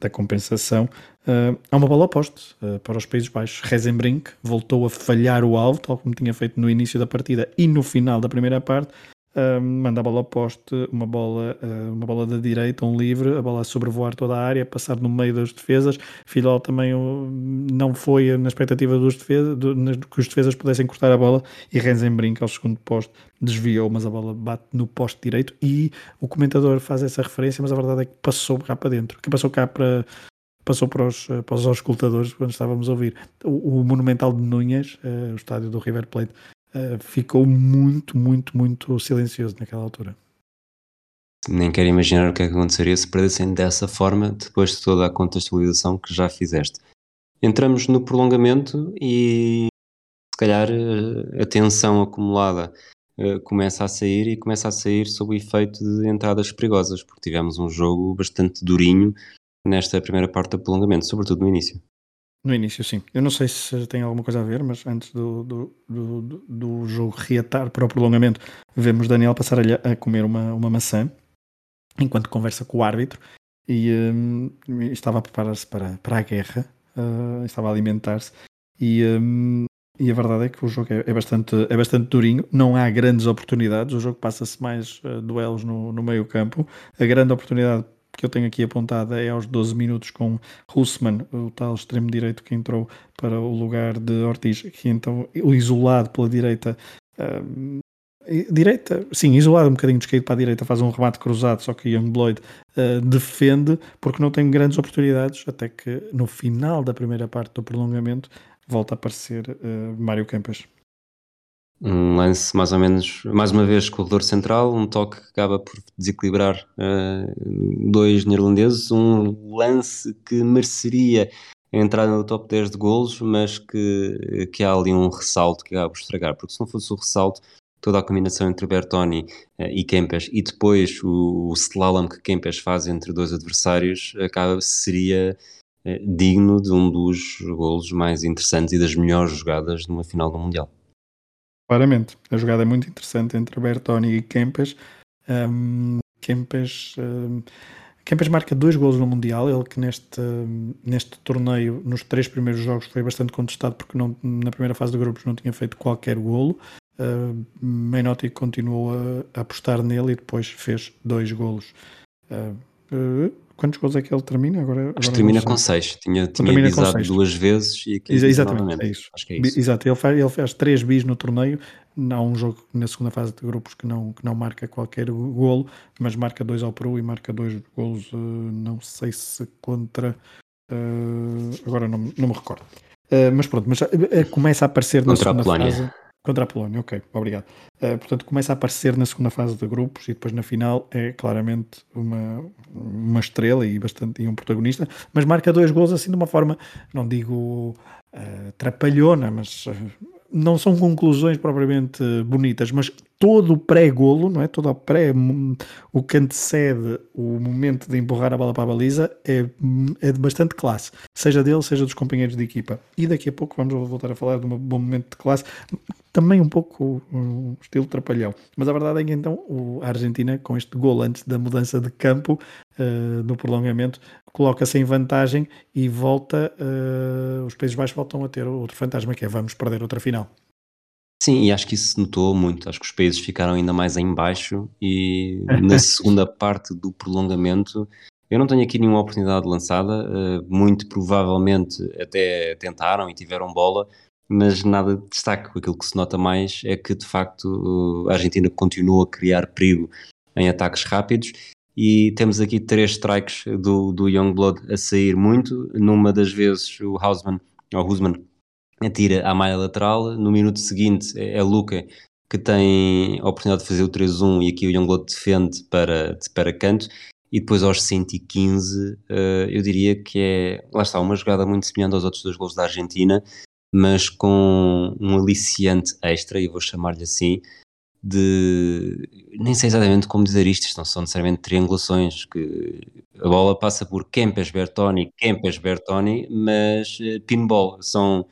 [0.00, 0.88] da compensação,
[1.26, 3.60] uh, há uma bola oposta uh, para os Países Baixos.
[3.62, 7.66] Rezenbrink voltou a falhar o alvo, tal como tinha feito no início da partida e
[7.66, 8.92] no final da primeira parte,
[9.34, 13.36] uh, manda a bola ao poste, uma bola, uh, uma bola da direita, um livre,
[13.36, 15.98] a bola a sobrevoar toda a área, passar no meio das defesas.
[16.26, 17.28] Filol também uh,
[17.72, 19.74] não foi na expectativa dos defesa, do,
[20.08, 24.10] que os defesas pudessem cortar a bola e Renzenbrink ao segundo poste desviou, mas a
[24.10, 28.04] bola bate no poste direito e o comentador faz essa referência, mas a verdade é
[28.06, 30.04] que passou cá para dentro, que passou cá para
[30.64, 33.14] passou para os, para os quando estávamos a ouvir.
[33.44, 36.32] O, o Monumental de Núñez, uh, o estádio do River Plate,
[36.74, 40.16] uh, ficou muito, muito, muito silencioso naquela altura.
[41.48, 45.06] Nem quero imaginar o que é que aconteceria se perdessem dessa forma depois de toda
[45.06, 46.80] a contextualização que já fizeste.
[47.42, 49.66] Entramos no prolongamento e
[50.34, 52.72] se calhar eh, a tensão acumulada
[53.18, 57.20] uh, começa a sair e começa a sair sob o efeito de entradas perigosas, porque
[57.20, 59.12] tivemos um jogo bastante durinho
[59.66, 61.80] nesta primeira parte do prolongamento, sobretudo no início.
[62.44, 63.02] No início, sim.
[63.14, 66.86] Eu não sei se tem alguma coisa a ver, mas antes do, do, do, do
[66.86, 68.38] jogo reatar para o prolongamento,
[68.76, 71.10] vemos Daniel passar a, a comer uma, uma maçã
[71.98, 73.18] enquanto conversa com o árbitro
[73.66, 74.50] e um,
[74.92, 76.66] estava a preparar-se para, para a guerra,
[76.96, 78.32] uh, estava a alimentar-se
[78.78, 79.64] e, um,
[79.98, 82.90] e a verdade é que o jogo é, é, bastante, é bastante durinho, não há
[82.90, 86.66] grandes oportunidades, o jogo passa-se mais uh, duelos no, no meio campo.
[86.98, 87.84] A grande oportunidade
[88.16, 90.38] que eu tenho aqui apontada é aos 12 minutos com
[90.74, 96.10] Hussman, o tal extremo direito que entrou para o lugar de Ortiz, que então isolado
[96.10, 96.76] pela direita.
[97.18, 97.78] Uh,
[98.50, 101.90] direita, sim, isolado um bocadinho descaído para a direita, faz um remate cruzado, só que
[101.90, 102.40] Youngblood
[102.76, 107.62] uh, defende porque não tem grandes oportunidades, até que no final da primeira parte do
[107.62, 108.30] prolongamento
[108.66, 110.64] volta a aparecer uh, Mário Campas
[111.84, 115.74] um lance mais ou menos, mais uma vez, corredor central, um toque que acaba por
[115.98, 121.30] desequilibrar uh, dois neerlandeses, um lance que mereceria
[121.70, 125.90] entrar no top 10 de golos, mas que, que há ali um ressalto que acaba
[125.90, 127.42] por estragar, porque se não fosse o ressalto,
[127.82, 129.26] toda a combinação entre Bertoni
[129.58, 134.58] uh, e Kempes e depois o, o slalom que Kempes faz entre dois adversários, acaba
[134.62, 135.36] seria
[135.84, 140.38] uh, digno de um dos golos mais interessantes e das melhores jogadas numa final do
[140.38, 140.70] Mundial.
[141.68, 144.76] Claramente, a jogada é muito interessante entre Bertoni e Kempes.
[146.20, 147.42] Kempes, um,
[148.04, 150.20] Kempes marca dois gols no Mundial, ele que neste,
[150.84, 154.98] neste torneio, nos três primeiros jogos, foi bastante contestado porque não, na primeira fase de
[154.98, 156.58] grupos não tinha feito qualquer golo.
[156.98, 158.92] Uh, Menotti continuou
[159.34, 161.74] a, apostar nele e depois fez dois golos.
[162.30, 164.60] Uh, Quantos gols é que ele termina?
[164.60, 165.96] Agora, agora Acho que termina com 6.
[165.96, 169.08] Tinha, tinha avisado duas vezes e aqui Ex Exatamente, é isso.
[169.14, 169.58] Acho que é isso.
[169.58, 171.58] Exato, ele faz, ele faz três bis no torneio.
[172.10, 175.66] Há um jogo na segunda fase de grupos que não, que não marca qualquer golo,
[176.00, 180.16] mas marca dois ao Peru e marca dois golos, uh, não sei se contra.
[180.70, 182.62] Uh, agora não, não me recordo.
[183.06, 183.78] Uh, mas pronto, mas
[184.30, 185.70] começa a aparecer contra na segunda a Polónia.
[185.70, 186.03] fase.
[186.24, 187.44] Contra a Polónia, ok, obrigado.
[187.82, 191.12] Uh, portanto, começa a aparecer na segunda fase de grupos e depois na final é
[191.12, 192.42] claramente uma,
[192.74, 196.56] uma estrela e, bastante, e um protagonista, mas marca dois gols assim de uma forma,
[196.94, 197.76] não digo
[198.14, 199.74] uh, trapalhona, mas uh,
[200.32, 202.90] não são conclusões propriamente bonitas, mas
[203.24, 204.46] todo o pré-golo, não é?
[204.46, 205.10] Todo o pré,
[205.90, 209.48] o que antecede o momento de empurrar a bola para a baliza é,
[210.02, 212.78] é de bastante classe, seja dele, seja dos companheiros de equipa.
[212.98, 215.42] E daqui a pouco vamos voltar a falar de um bom momento de classe,
[216.12, 218.34] também um pouco um estilo trapalhão.
[218.58, 221.90] Mas a verdade é que então a Argentina, com este gol antes da mudança de
[221.90, 222.38] campo,
[222.78, 224.00] uh, no prolongamento,
[224.34, 229.24] coloca-se em vantagem e volta, uh, os Países Baixos voltam a ter outro fantasma, que
[229.24, 230.30] é vamos perder outra final.
[231.24, 232.68] Sim, e acho que isso se notou muito.
[232.68, 237.88] Acho que os países ficaram ainda mais em baixo e na segunda parte do prolongamento
[238.28, 243.88] eu não tenho aqui nenhuma oportunidade lançada, uh, muito provavelmente até tentaram e tiveram bola,
[244.28, 245.58] mas nada de destaque.
[245.58, 249.88] Aquilo que se nota mais é que de facto a Argentina continua a criar perigo
[250.36, 251.32] em ataques rápidos
[251.74, 255.70] e temos aqui três strikes do, do Youngblood a sair muito.
[255.72, 257.40] Numa das vezes o Hausmann,
[257.72, 258.22] ou Husman
[258.80, 261.86] atira à malha lateral, no minuto seguinte é, é Luca
[262.28, 266.52] que tem a oportunidade de fazer o 3-1 e aqui o Youngblood defende para, para
[266.52, 266.88] canto.
[267.30, 271.66] E depois aos 115 uh, eh, eu diria que é, lá está, uma jogada muito
[271.66, 273.22] semelhante aos outros dois gols da Argentina
[273.76, 277.42] mas com um aliciante extra, e vou chamar-lhe assim,
[278.00, 282.80] de nem sei exatamente como dizer isto, isto não são necessariamente triangulações, que
[283.18, 288.24] a bola passa por Kempes Bertoni, Kempes Bertoni, mas uh, pinball, são,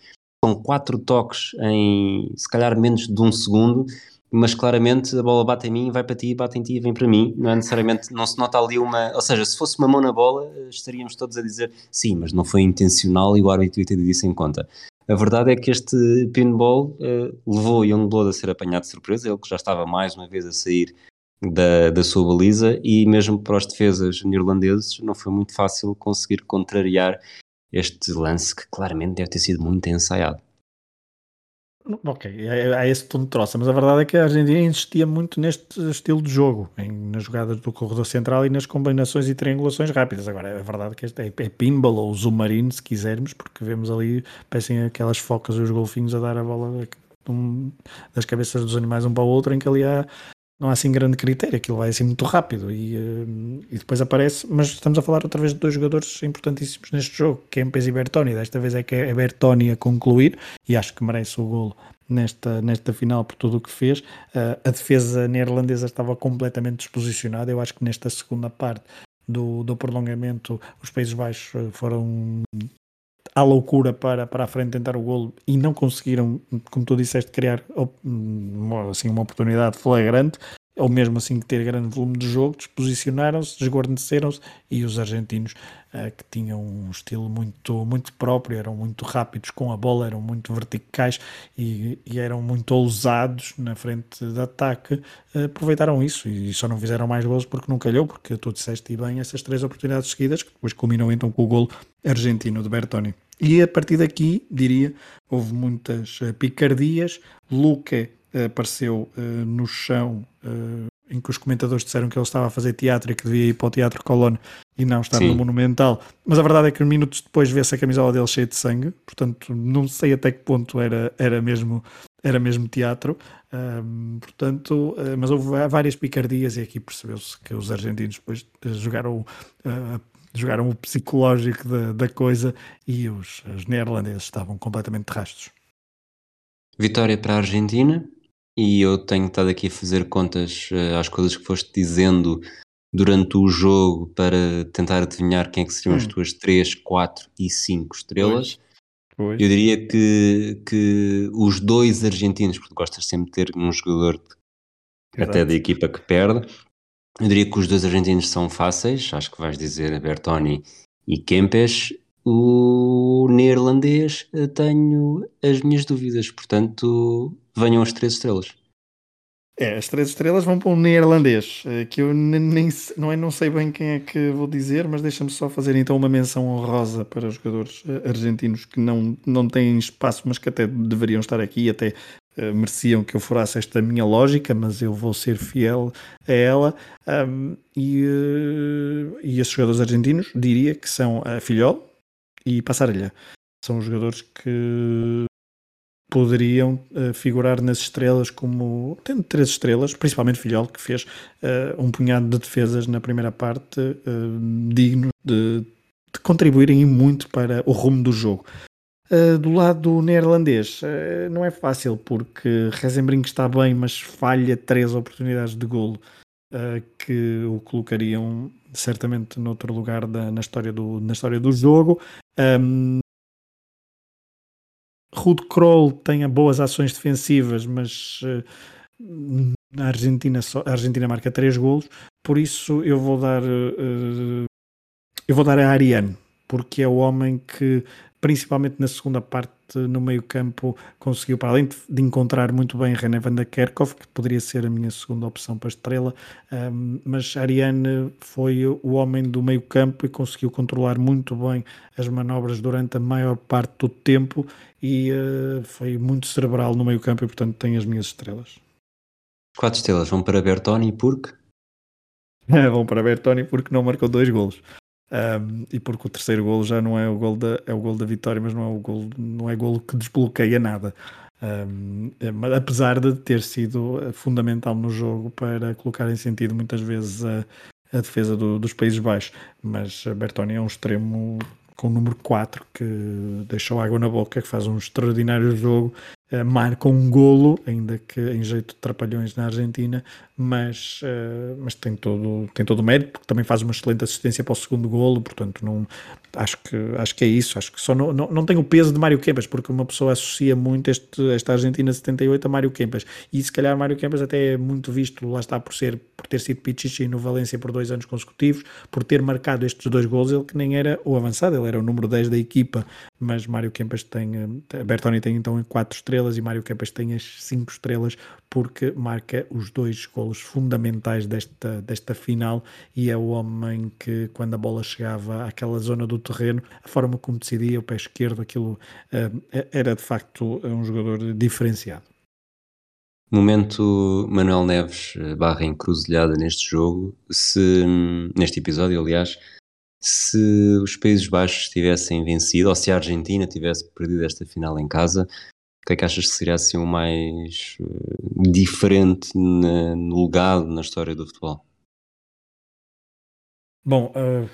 [0.45, 3.87] são quatro toques em se calhar menos de um segundo,
[4.31, 7.07] mas claramente a bola bate em mim, vai para ti, bate em ti vem para
[7.07, 10.01] mim, não é necessariamente, não se nota ali uma, ou seja, se fosse uma mão
[10.01, 13.97] na bola estaríamos todos a dizer sim, mas não foi intencional e o árbitro ter
[13.97, 14.69] disso em conta.
[15.09, 15.97] A verdade é que este
[16.33, 20.29] pinball uh, levou Youngblood a ser apanhado de surpresa, ele que já estava mais uma
[20.29, 20.95] vez a sair
[21.43, 26.43] da, da sua baliza e mesmo para os defesas neerlandeses não foi muito fácil conseguir
[26.43, 27.19] contrariar
[27.73, 30.41] este lance que claramente deve ter sido muito ensaiado.
[32.05, 35.05] Ok, é, é esse tom de troça, mas a verdade é que a Argentina insistia
[35.05, 39.35] muito neste estilo de jogo, em, nas jogadas do corredor central e nas combinações e
[39.35, 40.29] triangulações rápidas.
[40.29, 44.25] Agora, é verdade que este é, é pinball ou submarino, se quisermos, porque vemos ali,
[44.49, 46.87] parecem aquelas focas e os golfinhos a dar a bola
[47.29, 47.73] um,
[48.15, 50.07] das cabeças dos animais um para o outro, em que ali há
[50.63, 54.47] não há assim grande critério, aquilo vai assim muito rápido e, uh, e depois aparece,
[54.49, 58.33] mas estamos a falar outra vez de dois jogadores importantíssimos neste jogo, Kempes e Bertoni,
[58.33, 60.39] desta vez é que é Bertoni a concluir
[60.69, 61.77] e acho que merece o golo
[62.09, 63.99] nesta, nesta final por tudo o que fez.
[63.99, 68.85] Uh, a defesa neerlandesa estava completamente desposicionada, eu acho que nesta segunda parte
[69.27, 72.43] do, do prolongamento os Países Baixos eh, foram
[73.35, 77.31] à loucura para, para a frente tentar o golo e não conseguiram, como tu disseste,
[77.31, 77.65] criar
[78.91, 80.39] assim, uma oportunidade flagrante,
[80.77, 85.53] ou mesmo assim ter grande volume de jogo, desposicionaram-se, desguarneceram-se e os argentinos
[85.93, 90.21] uh, que tinham um estilo muito, muito próprio, eram muito rápidos com a bola, eram
[90.21, 91.21] muito verticais
[91.57, 94.95] e, e eram muito ousados na frente de ataque,
[95.35, 98.97] uh, aproveitaram isso e só não fizeram mais gols porque não calhou, porque tu disseste
[98.97, 101.69] bem essas três oportunidades seguidas, que depois culminam então com o golo
[102.05, 103.15] argentino de Bertoni.
[103.41, 104.95] E a partir daqui, diria,
[105.29, 107.21] houve muitas uh, picardias.
[107.51, 110.27] Luca uh, apareceu uh, no chão,
[111.11, 113.55] em que os comentadores disseram que ele estava a fazer teatro e que devia ir
[113.55, 114.37] para o Teatro Colón
[114.79, 115.29] e não estar Sim.
[115.29, 116.03] no Monumental.
[116.25, 119.55] Mas a verdade é que minutos depois vê-se a camisola dele cheia de sangue, portanto,
[119.55, 121.85] não sei até que ponto era, era, mesmo,
[122.23, 123.19] era mesmo teatro.
[124.21, 129.25] portanto, mas houve várias picardias e aqui percebeu-se que os argentinos depois jogaram
[130.35, 132.55] jogaram o psicológico da, da coisa
[132.87, 135.51] e os, os neerlandeses estavam completamente de rastros.
[136.79, 138.09] Vitória para a Argentina
[138.57, 142.41] e eu tenho estado aqui a fazer contas uh, às coisas que foste dizendo
[142.93, 145.99] durante o jogo para tentar adivinhar quem é que seriam hum.
[145.99, 148.57] as tuas 3, 4 e 5 estrelas.
[148.57, 148.73] Pois.
[149.17, 149.41] Pois.
[149.41, 154.21] Eu diria que, que os dois argentinos, porque gostas sempre de ter um jogador
[155.15, 155.31] Exato.
[155.31, 156.47] até da equipa que perde,
[157.21, 160.63] eu diria que os dois argentinos são fáceis, acho que vais dizer Bertoni
[161.07, 161.93] e Kempes.
[162.25, 168.55] O neerlandês tenho as minhas dúvidas, portanto venham as três estrelas.
[169.59, 173.31] É, as três estrelas vão para um neerlandês, eh, que eu nem não, é, não
[173.31, 177.05] sei bem quem é que vou dizer, mas deixa-me só fazer então uma menção honrosa
[177.05, 181.41] para os jogadores eh, argentinos que não, não têm espaço, mas que até deveriam estar
[181.41, 181.95] aqui, até
[182.35, 185.93] Uh, mereciam que eu furasse esta minha lógica, mas eu vou ser fiel
[186.27, 186.75] a ela.
[187.07, 191.87] Um, e, uh, e esses jogadores argentinos diria que são a Filhol
[192.47, 193.13] e Passarelha.
[193.63, 195.27] São os jogadores que
[196.13, 201.91] poderiam uh, figurar nas estrelas como tendo três estrelas, principalmente Filhol, que fez uh, um
[201.91, 208.03] punhado de defesas na primeira parte uh, dignos de, de, contribuírem muito para o rumo
[208.03, 208.45] do jogo.
[209.41, 210.83] do lado neerlandês,
[211.31, 215.99] não é fácil porque Rezenbrink está bem, mas falha três oportunidades de golo
[216.99, 222.01] que o colocariam certamente noutro lugar da, na, história do, na história do jogo.
[222.39, 223.02] Um,
[225.15, 231.57] Rude Kroll tem boas ações defensivas, mas uh, a, Argentina só, a Argentina marca 3
[231.57, 231.89] golos,
[232.23, 234.45] por isso eu vou dar uh,
[235.29, 236.17] eu vou dar a Ariane,
[236.49, 237.85] porque é o homem que
[238.21, 243.19] principalmente na segunda parte no meio campo conseguiu, para além de encontrar muito bem René
[243.19, 246.15] van der Kerkhoff, que poderia ser a minha segunda opção para estrela,
[246.53, 251.65] um, mas Ariane foi o homem do meio campo e conseguiu controlar muito bem
[251.97, 254.47] as manobras durante a maior parte do tempo
[254.83, 258.59] e uh, foi muito cerebral no meio campo e portanto tem as minhas estrelas.
[259.57, 261.33] Quatro estrelas vão para Bertoni porque?
[262.49, 264.61] vão para Bertoni porque não marcou dois golos.
[265.13, 267.99] Um, e porque o terceiro golo já não é o golo da, é o golo
[267.99, 270.95] da vitória, mas não é o golo, não é golo que desbloqueia nada.
[271.43, 276.81] Um, é, apesar de ter sido eh, fundamental no jogo para colocar em sentido muitas
[276.81, 277.45] vezes a,
[277.93, 281.39] a defesa do, dos Países Baixos, mas Bertoni é um extremo
[281.77, 282.85] com o número 4 que
[283.49, 285.93] deixou água na boca, que faz um extraordinário jogo
[286.33, 290.05] uh, marca um golo, ainda que em jeito de trapalhões na Argentina,
[290.37, 294.43] mas, uh, mas tem, todo, tem todo o mérito, porque também faz uma excelente assistência
[294.43, 295.87] para o segundo golo, portanto não,
[296.35, 298.93] acho, que, acho que é isso, acho que só não, não, não tem o peso
[298.93, 303.05] de Mário Kempas, porque uma pessoa associa muito este, esta Argentina 78 a Mário Kempas,
[303.31, 306.41] e se calhar Mário Kempas até é muito visto, lá está, por, ser, por ter
[306.41, 310.45] sido Pichichi no Valência por dois anos consecutivos, por ter marcado estes dois golos, ele
[310.45, 312.87] que nem era o avançado, ele era o número 10 da equipa,
[313.21, 314.33] mas Mário Kempas tem,
[314.73, 318.17] eh, Bertoni tem então 4 estrelas e Mário Kempas tem as 5 estrelas
[318.49, 322.63] porque marca os dois golos fundamentais desta, desta final
[322.95, 327.19] e é o homem que quando a bola chegava àquela zona do terreno, a forma
[327.19, 328.79] como decidia o pé esquerdo, aquilo
[329.13, 329.43] uh,
[329.73, 332.05] era de facto um jogador diferenciado.
[333.31, 337.83] Momento Manuel Neves eh, barra encruzilhada neste jogo, se
[338.37, 339.39] neste episódio, aliás,
[339.99, 340.37] se
[340.83, 345.27] os Países Baixos tivessem vencido ou se a Argentina tivesse perdido esta final em casa,
[345.83, 350.65] o que é que achas que seria assim o mais uh, diferente na, no legado,
[350.67, 351.67] na história do futebol?
[353.85, 354.49] Bom, uh,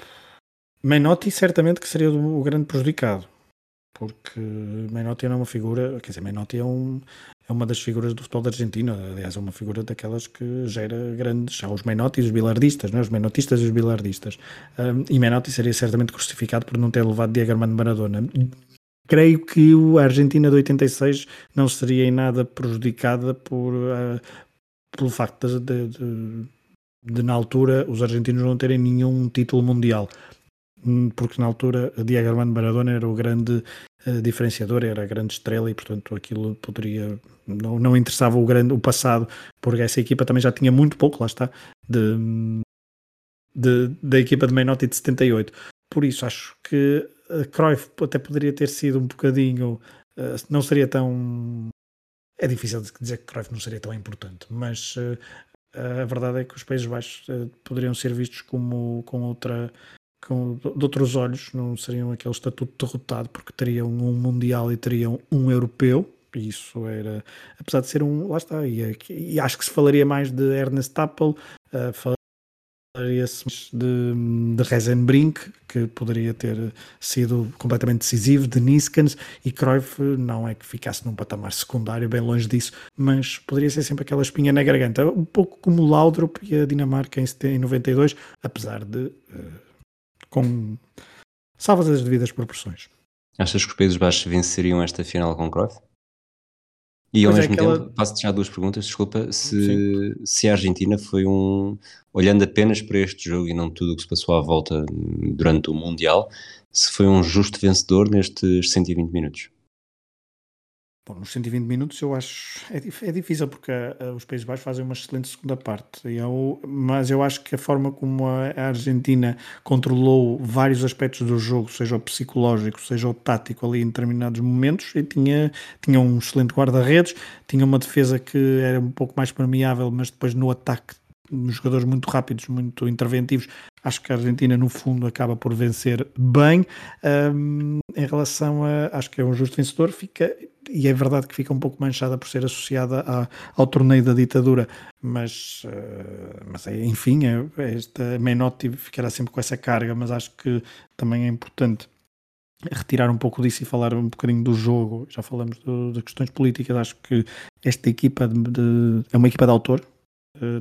[0.83, 3.29] Menotti certamente que seria o grande prejudicado,
[3.93, 6.99] porque Menotti é uma figura, quer dizer, Menotti é, um,
[7.47, 11.15] é uma das figuras do futebol da Argentina, aliás é uma figura daquelas que gera
[11.15, 13.03] grandes, há os Menotti e os bilardistas, não é?
[13.03, 14.39] os Menotistas e os bilardistas,
[14.79, 18.27] um, e Menotti seria certamente crucificado por não ter levado Diego Armando Maradona.
[19.09, 24.21] Creio que a Argentina de 86 não seria em nada prejudicada por, uh,
[24.97, 26.45] pelo facto de, de,
[27.03, 30.09] de, na altura, os argentinos não terem nenhum título mundial
[30.87, 33.65] hum, porque na altura Diego Armando Maradona era o grande
[34.07, 38.75] uh, diferenciador, era a grande estrela e portanto aquilo poderia não, não interessava o grande
[38.75, 39.27] o passado,
[39.61, 41.51] porque essa equipa também já tinha muito pouco, lá está,
[41.89, 42.63] de,
[43.55, 45.53] de da equipa de Menotti de 78.
[45.91, 49.81] Por isso acho que a Cruyff até poderia ter sido um bocadinho,
[50.17, 51.69] uh, não seria tão
[52.41, 55.19] é difícil dizer que Cruyff não seria tão importante, mas uh,
[55.75, 57.27] a verdade é que os Países Baixos
[57.65, 59.73] poderiam ser vistos como com outra
[60.27, 65.21] com, de outros olhos, não seriam aquele estatuto derrotado porque teriam um mundial e teriam
[65.31, 67.25] um europeu, isso era,
[67.59, 70.93] apesar de ser um, lá está, e, e acho que se falaria mais de Ernest
[70.93, 71.37] Tappel,
[71.73, 72.18] uh,
[72.99, 80.49] falaria-se de, de Rezenbrink, que poderia ter sido completamente decisivo, de Niskens, e Cruyff não
[80.49, 84.53] é que ficasse num patamar secundário, bem longe disso, mas poderia ser sempre aquela espinha
[84.53, 88.99] na garganta, um pouco como Laudrup e a Dinamarca em 92, apesar de...
[88.99, 89.69] Uh,
[90.31, 90.77] com
[91.57, 92.91] salvas as devidas proporções.
[93.39, 95.79] Achas que os Países Baixos venceriam esta final com Cruyff?
[97.13, 97.79] E ao pois é mesmo é aquela...
[97.81, 101.79] tempo, faço-te já duas perguntas, desculpa, se, se a Argentina foi um,
[102.13, 105.71] olhando apenas para este jogo e não tudo o que se passou à volta durante
[105.71, 106.29] o Mundial,
[106.71, 109.51] se foi um justo vencedor nestes 120 minutos.
[111.09, 114.85] Bom, nos 120 minutos eu acho é, é difícil porque uh, os Países Baixos fazem
[114.85, 119.35] uma excelente segunda parte, eu, mas eu acho que a forma como a, a, Argentina
[119.65, 124.95] controlou vários aspectos do jogo, seja o psicológico, seja o tático ali em determinados momentos,
[124.95, 125.51] e tinha,
[125.81, 127.15] tinha um excelente guarda-redes,
[127.47, 130.95] tinha uma defesa que era um pouco mais permeável, mas depois no ataque
[131.49, 133.49] jogadores muito rápidos, muito interventivos.
[133.83, 136.67] Acho que a Argentina, no fundo, acaba por vencer bem.
[137.35, 138.97] Um, em relação a.
[138.97, 140.35] Acho que é um justo vencedor, fica.
[140.71, 144.13] E é verdade que fica um pouco manchada por ser associada a, ao torneio da
[144.13, 144.69] ditadura,
[145.01, 149.95] mas, uh, mas é, enfim, é, esta Menotti ficará sempre com essa carga.
[149.95, 150.63] Mas acho que
[150.97, 151.89] também é importante
[152.73, 155.07] retirar um pouco disso e falar um bocadinho do jogo.
[155.09, 155.59] Já falamos
[155.93, 156.77] de questões políticas.
[156.77, 157.25] Acho que
[157.65, 159.81] esta equipa de, de, é uma equipa de autor,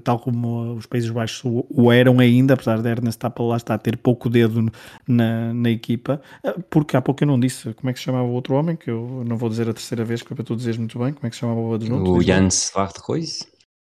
[0.04, 3.78] tal como os Países Baixos o, eram ainda, apesar de Ernest Tapal lá está a
[3.78, 4.72] ter pouco dedo
[5.08, 6.22] na, na equipa.
[6.44, 8.76] Uh, porque há pouco eu não disse como é que se chamava o outro homem,
[8.76, 11.14] que eu não vou dizer a terceira vez, que é para tu dizeres muito bem.
[11.14, 12.72] Como é que se chamava o outro O Jans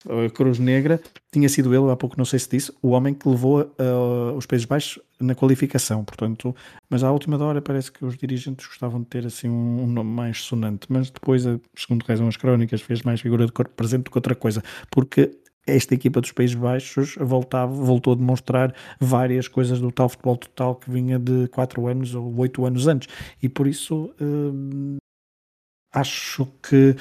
[0.08, 1.00] a Cruz Negra,
[1.30, 4.46] tinha sido ele, há pouco não sei se disse, o homem que levou uh, os
[4.46, 6.54] Países Baixos na qualificação, portanto,
[6.88, 10.10] mas à última hora parece que os dirigentes gostavam de ter assim um, um nome
[10.10, 11.44] mais sonante, mas depois,
[11.76, 15.36] segundo rezam as crónicas, fez mais figura de corpo presente do que outra coisa, porque
[15.66, 20.76] esta equipa dos Países Baixos voltava, voltou a demonstrar várias coisas do tal futebol total
[20.76, 23.08] que vinha de 4 anos ou 8 anos antes,
[23.42, 24.12] e por isso...
[24.20, 24.98] Uh,
[25.92, 26.94] acho que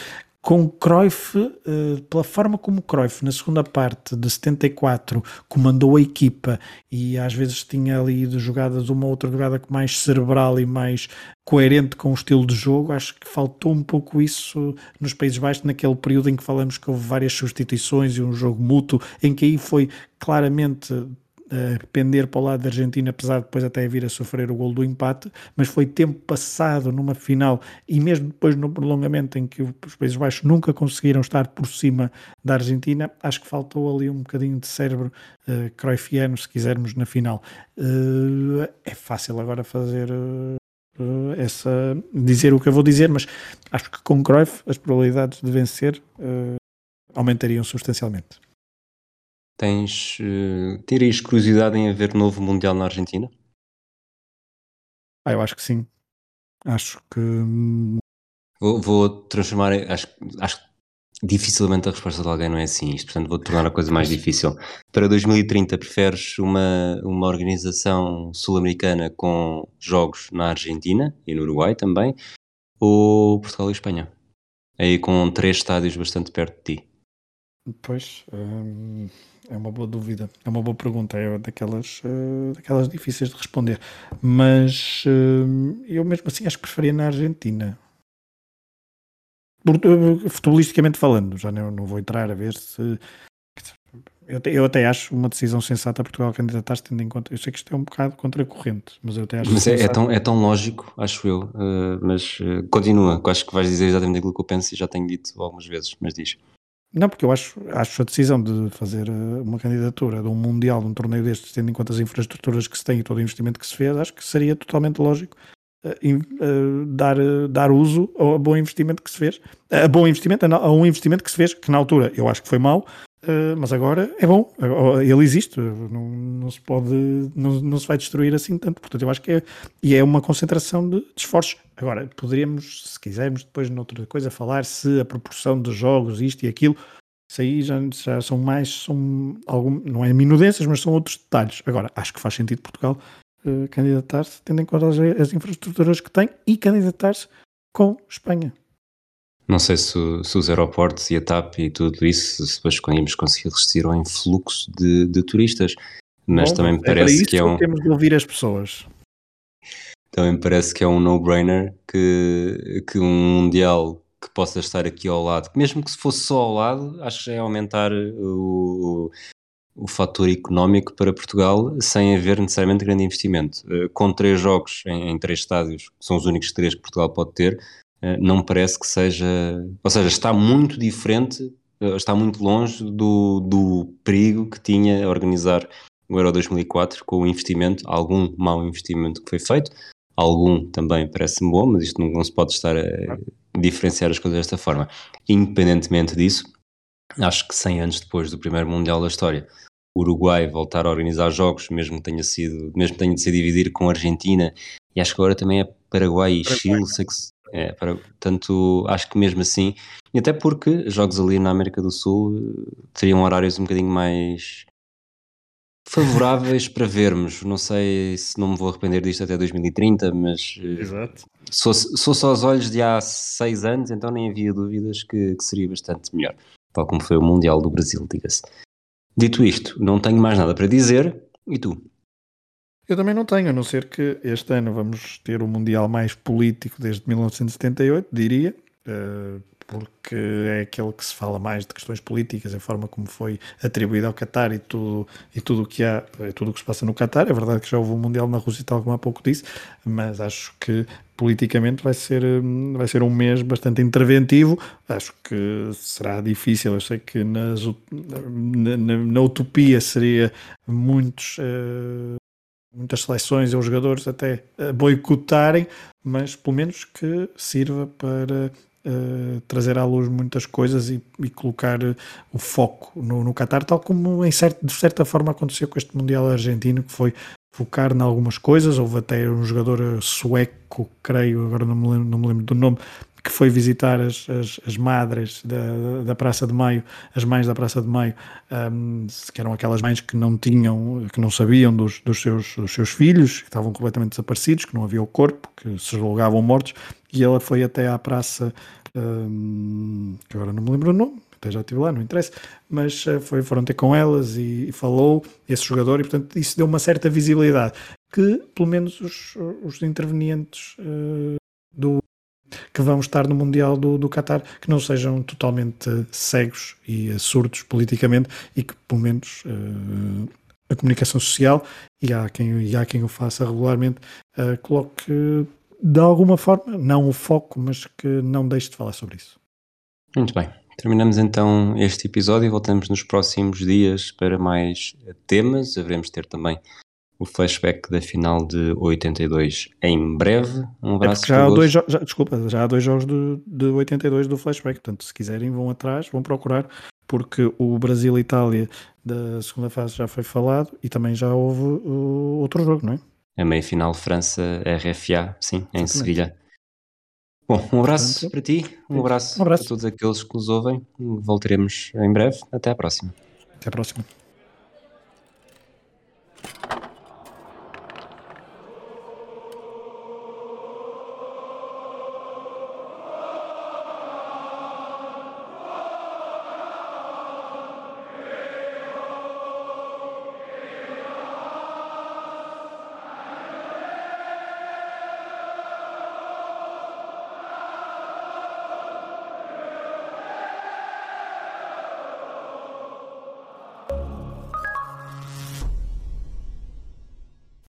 [0.50, 6.60] com Cruyff, eh, pela forma como Cruyff na segunda parte de 74 comandou a equipa
[6.92, 11.08] e às vezes tinha ali de jogadas uma outra jogada mais cerebral e mais
[11.46, 15.66] coerente com o estilo de jogo, acho que faltou um pouco isso nos Países Baixos
[15.66, 19.46] naquele período em que falamos que houve várias substituições e um jogo mútuo, em que
[19.46, 19.88] aí foi
[20.18, 20.92] claramente
[21.52, 24.56] a pender para o lado da Argentina, apesar de depois até vir a sofrer o
[24.56, 29.48] gol do empate, mas foi tempo passado numa final e mesmo depois no prolongamento em
[29.48, 32.12] que os Países Baixos nunca conseguiram estar por cima
[32.44, 35.12] da Argentina, acho que faltou ali um bocadinho de cérebro
[35.48, 37.42] uh, se quisermos, na final.
[37.78, 40.10] Uh, é fácil agora fazer
[41.38, 43.26] essa dizer o que eu vou dizer, mas
[43.72, 46.56] acho que com Cruyff as probabilidades de vencer uh,
[47.16, 48.49] aumentariam substancialmente.
[49.60, 53.30] Tens, uh, terias curiosidade em haver novo Mundial na Argentina?
[55.28, 55.86] Ah, eu acho que sim.
[56.64, 57.20] Acho que.
[58.62, 59.74] Vou, vou transformar.
[59.92, 60.08] Acho,
[60.40, 63.70] acho que dificilmente a resposta de alguém não é assim isto, portanto vou tornar a
[63.70, 64.56] coisa mais difícil.
[64.94, 72.16] Para 2030, preferes uma, uma organização sul-americana com jogos na Argentina e no Uruguai também,
[72.80, 74.10] ou Portugal e Espanha?
[74.78, 76.90] Aí com três estádios bastante perto de ti.
[77.82, 78.24] Pois.
[78.32, 79.10] Hum
[79.50, 83.80] é uma boa dúvida, é uma boa pergunta, é daquelas, uh, daquelas difíceis de responder.
[84.22, 87.78] Mas uh, eu mesmo assim acho que preferia na Argentina.
[89.68, 93.00] Uh, futebolisticamente falando, já não, não vou entrar a ver se.
[94.28, 97.34] Eu, eu até acho uma decisão sensata Portugal candidatar-se tendo em conta.
[97.34, 99.52] Eu sei que isto é um bocado contracorrente, mas eu até acho.
[99.52, 101.50] Mas é, é, tão, é tão lógico, acho eu.
[101.56, 102.38] Uh, mas
[102.70, 105.66] continua, acho que vais dizer exatamente aquilo que eu penso e já tenho dito algumas
[105.66, 106.38] vezes, mas diz.
[106.94, 110.82] Não, porque eu acho, acho a decisão de fazer eh, uma candidatura de um Mundial,
[110.82, 113.22] de um torneio destes, tendo em conta as infraestruturas que se tem e todo o
[113.22, 115.38] investimento que se fez, acho que seria totalmente lógico
[115.86, 120.46] uh, uh, dar, uh, dar uso ao bom investimento que se fez, a bom investimento,
[120.46, 122.88] a, um investimento que se fez, que na altura eu acho que foi mau,
[123.58, 124.52] mas agora é bom,
[125.02, 126.94] ele existe, não, não se pode,
[127.36, 129.44] não, não se vai destruir assim tanto, portanto eu acho que é,
[129.84, 131.58] e é uma concentração de, de esforços.
[131.76, 136.48] Agora, poderíamos, se quisermos, depois noutra coisa, falar se a proporção de jogos, isto e
[136.48, 136.76] aquilo,
[137.30, 141.62] isso aí já, já são mais, são algum, não é minudências, mas são outros detalhes.
[141.66, 142.98] Agora, acho que faz sentido Portugal
[143.46, 147.28] uh, candidatar-se, tendo em conta as, as infraestruturas que tem e candidatar-se
[147.72, 148.52] com Espanha.
[149.50, 149.94] Não sei se,
[150.24, 153.96] se, os aeroportos e a TAP e tudo isso, se depois conseguimos conseguir resistir ao
[153.96, 155.74] influxo de, de turistas,
[156.28, 157.58] mas Bom, também me é parece que é um.
[157.58, 158.86] Temos de ouvir as pessoas.
[160.12, 165.08] Também me parece que é um no-brainer que, que um Mundial que possa estar aqui
[165.08, 169.10] ao lado, mesmo que se fosse só ao lado, acho que é aumentar o,
[169.76, 173.62] o fator económico para Portugal sem haver necessariamente grande investimento.
[173.72, 177.10] Eh, com três jogos em, em três estádios, que são os únicos três que Portugal
[177.12, 177.60] pode ter,
[178.20, 179.26] não me parece que seja.
[179.84, 185.10] Ou seja, está muito diferente, eh, está muito longe do, do perigo que tinha a
[185.10, 185.68] organizar
[186.10, 189.72] o Euro 2004 com o investimento, algum mau investimento que foi feito,
[190.16, 193.18] algum também parece-me bom, mas isto não, não, se pode estar a
[193.58, 194.90] diferenciar as coisas desta forma.
[195.28, 196.44] Independentemente disso,
[197.20, 199.48] acho que 100 anos depois do primeiro Mundial da história,
[199.96, 203.32] o Uruguai voltar a organizar jogos, mesmo que tenha sido, mesmo que tenha de se
[203.32, 204.54] dividir com a Argentina,
[204.96, 207.14] e acho que agora também é Paraguai e Chile, sei que
[207.52, 209.76] é, para, portanto, acho que mesmo assim,
[210.14, 214.66] e até porque jogos ali na América do Sul eh, teriam horários um bocadinho mais
[215.88, 217.44] favoráveis para vermos.
[217.44, 221.24] Não sei se não me vou arrepender disto até 2030, mas eh, Exato.
[221.52, 225.44] Sou, sou só aos olhos de há seis anos, então nem havia dúvidas que, que
[225.44, 226.36] seria bastante melhor,
[226.74, 228.42] tal como foi o Mundial do Brasil, diga-se.
[229.18, 231.24] Dito isto, não tenho mais nada para dizer.
[231.48, 231.89] E tu?
[232.90, 236.16] Eu também não tenho, a não ser que este ano vamos ter o Mundial mais
[236.16, 238.56] político desde 1978, diria.
[238.88, 243.40] Uh, porque é aquele que se fala mais de questões políticas, a forma como foi
[243.62, 246.88] atribuído ao Qatar e tudo e tudo o que há, tudo o que se passa
[246.88, 247.30] no Qatar.
[247.30, 249.44] É verdade que já houve um mundial na Rússia tal como há pouco disse,
[249.86, 252.24] mas acho que politicamente vai ser
[252.74, 254.58] vai ser um mês bastante interventivo.
[254.88, 256.74] Acho que será difícil.
[256.74, 260.34] Eu sei que nas, na, na, na utopia seria
[260.66, 262.20] muitos uh,
[262.74, 264.44] muitas seleções ou jogadores até
[264.76, 265.68] boicotarem,
[266.04, 268.52] mas pelo menos que sirva para
[268.86, 271.96] uh, trazer à luz muitas coisas e, e colocar uh,
[272.32, 275.96] o foco no, no Qatar, tal como em certo, de certa forma aconteceu com este
[275.96, 277.14] Mundial Argentino, que foi
[277.52, 278.78] focar em algumas coisas.
[278.78, 282.78] Houve até um jogador sueco, creio, agora não me lembro, não me lembro do nome,
[283.24, 287.54] que foi visitar as, as, as madres da, da Praça de Maio, as mães da
[287.54, 288.14] Praça de Maio,
[288.72, 292.72] um, que eram aquelas mães que não tinham, que não sabiam dos, dos, seus, dos
[292.72, 296.74] seus filhos, que estavam completamente desaparecidos, que não havia o corpo, que se julgavam mortos,
[297.12, 298.54] e ela foi até à praça,
[298.96, 302.32] um, que agora não me lembro o nome, até já estive lá, não interessa,
[302.70, 306.56] mas uh, foi, foram ter com elas e, e, falou esse jogador, e portanto isso
[306.56, 307.74] deu uma certa visibilidade,
[308.14, 311.38] que pelo menos os, os intervenientes uh,
[311.72, 312.00] do
[312.74, 317.64] que vão estar no Mundial do, do Qatar, que não sejam totalmente cegos e surdos
[317.64, 320.30] politicamente e que, pelo menos, uh,
[320.70, 321.64] a comunicação social,
[322.02, 323.98] e há quem, e há quem o faça regularmente,
[324.38, 325.48] uh, coloque
[325.82, 329.40] de alguma forma, não o foco, mas que não deixe de falar sobre isso.
[330.16, 330.50] Muito bem.
[330.78, 334.96] Terminamos então este episódio e voltamos nos próximos dias para mais
[335.28, 335.78] temas.
[335.78, 336.58] Haveremos ter também
[337.20, 340.64] o flashback da final de 82 em breve.
[340.82, 341.26] Um é abraço.
[341.26, 344.80] É já há dois, já, desculpa, já há dois jogos de, de 82 do flashback,
[344.80, 346.68] portanto, se quiserem, vão atrás, vão procurar,
[347.06, 348.70] porque o Brasil-Itália
[349.04, 353.00] da segunda fase já foi falado e também já houve uh, outro jogo, não é?
[353.38, 356.36] A meia final França-RFA, sim, em Sevilha.
[357.48, 360.50] Bom, um abraço Portanto, para ti, um abraço, um abraço, para todos aqueles que nos
[360.50, 360.86] ouvem.
[360.98, 362.38] Voltaremos em breve.
[362.52, 363.14] Até à próxima.
[363.56, 364.19] Até à próxima.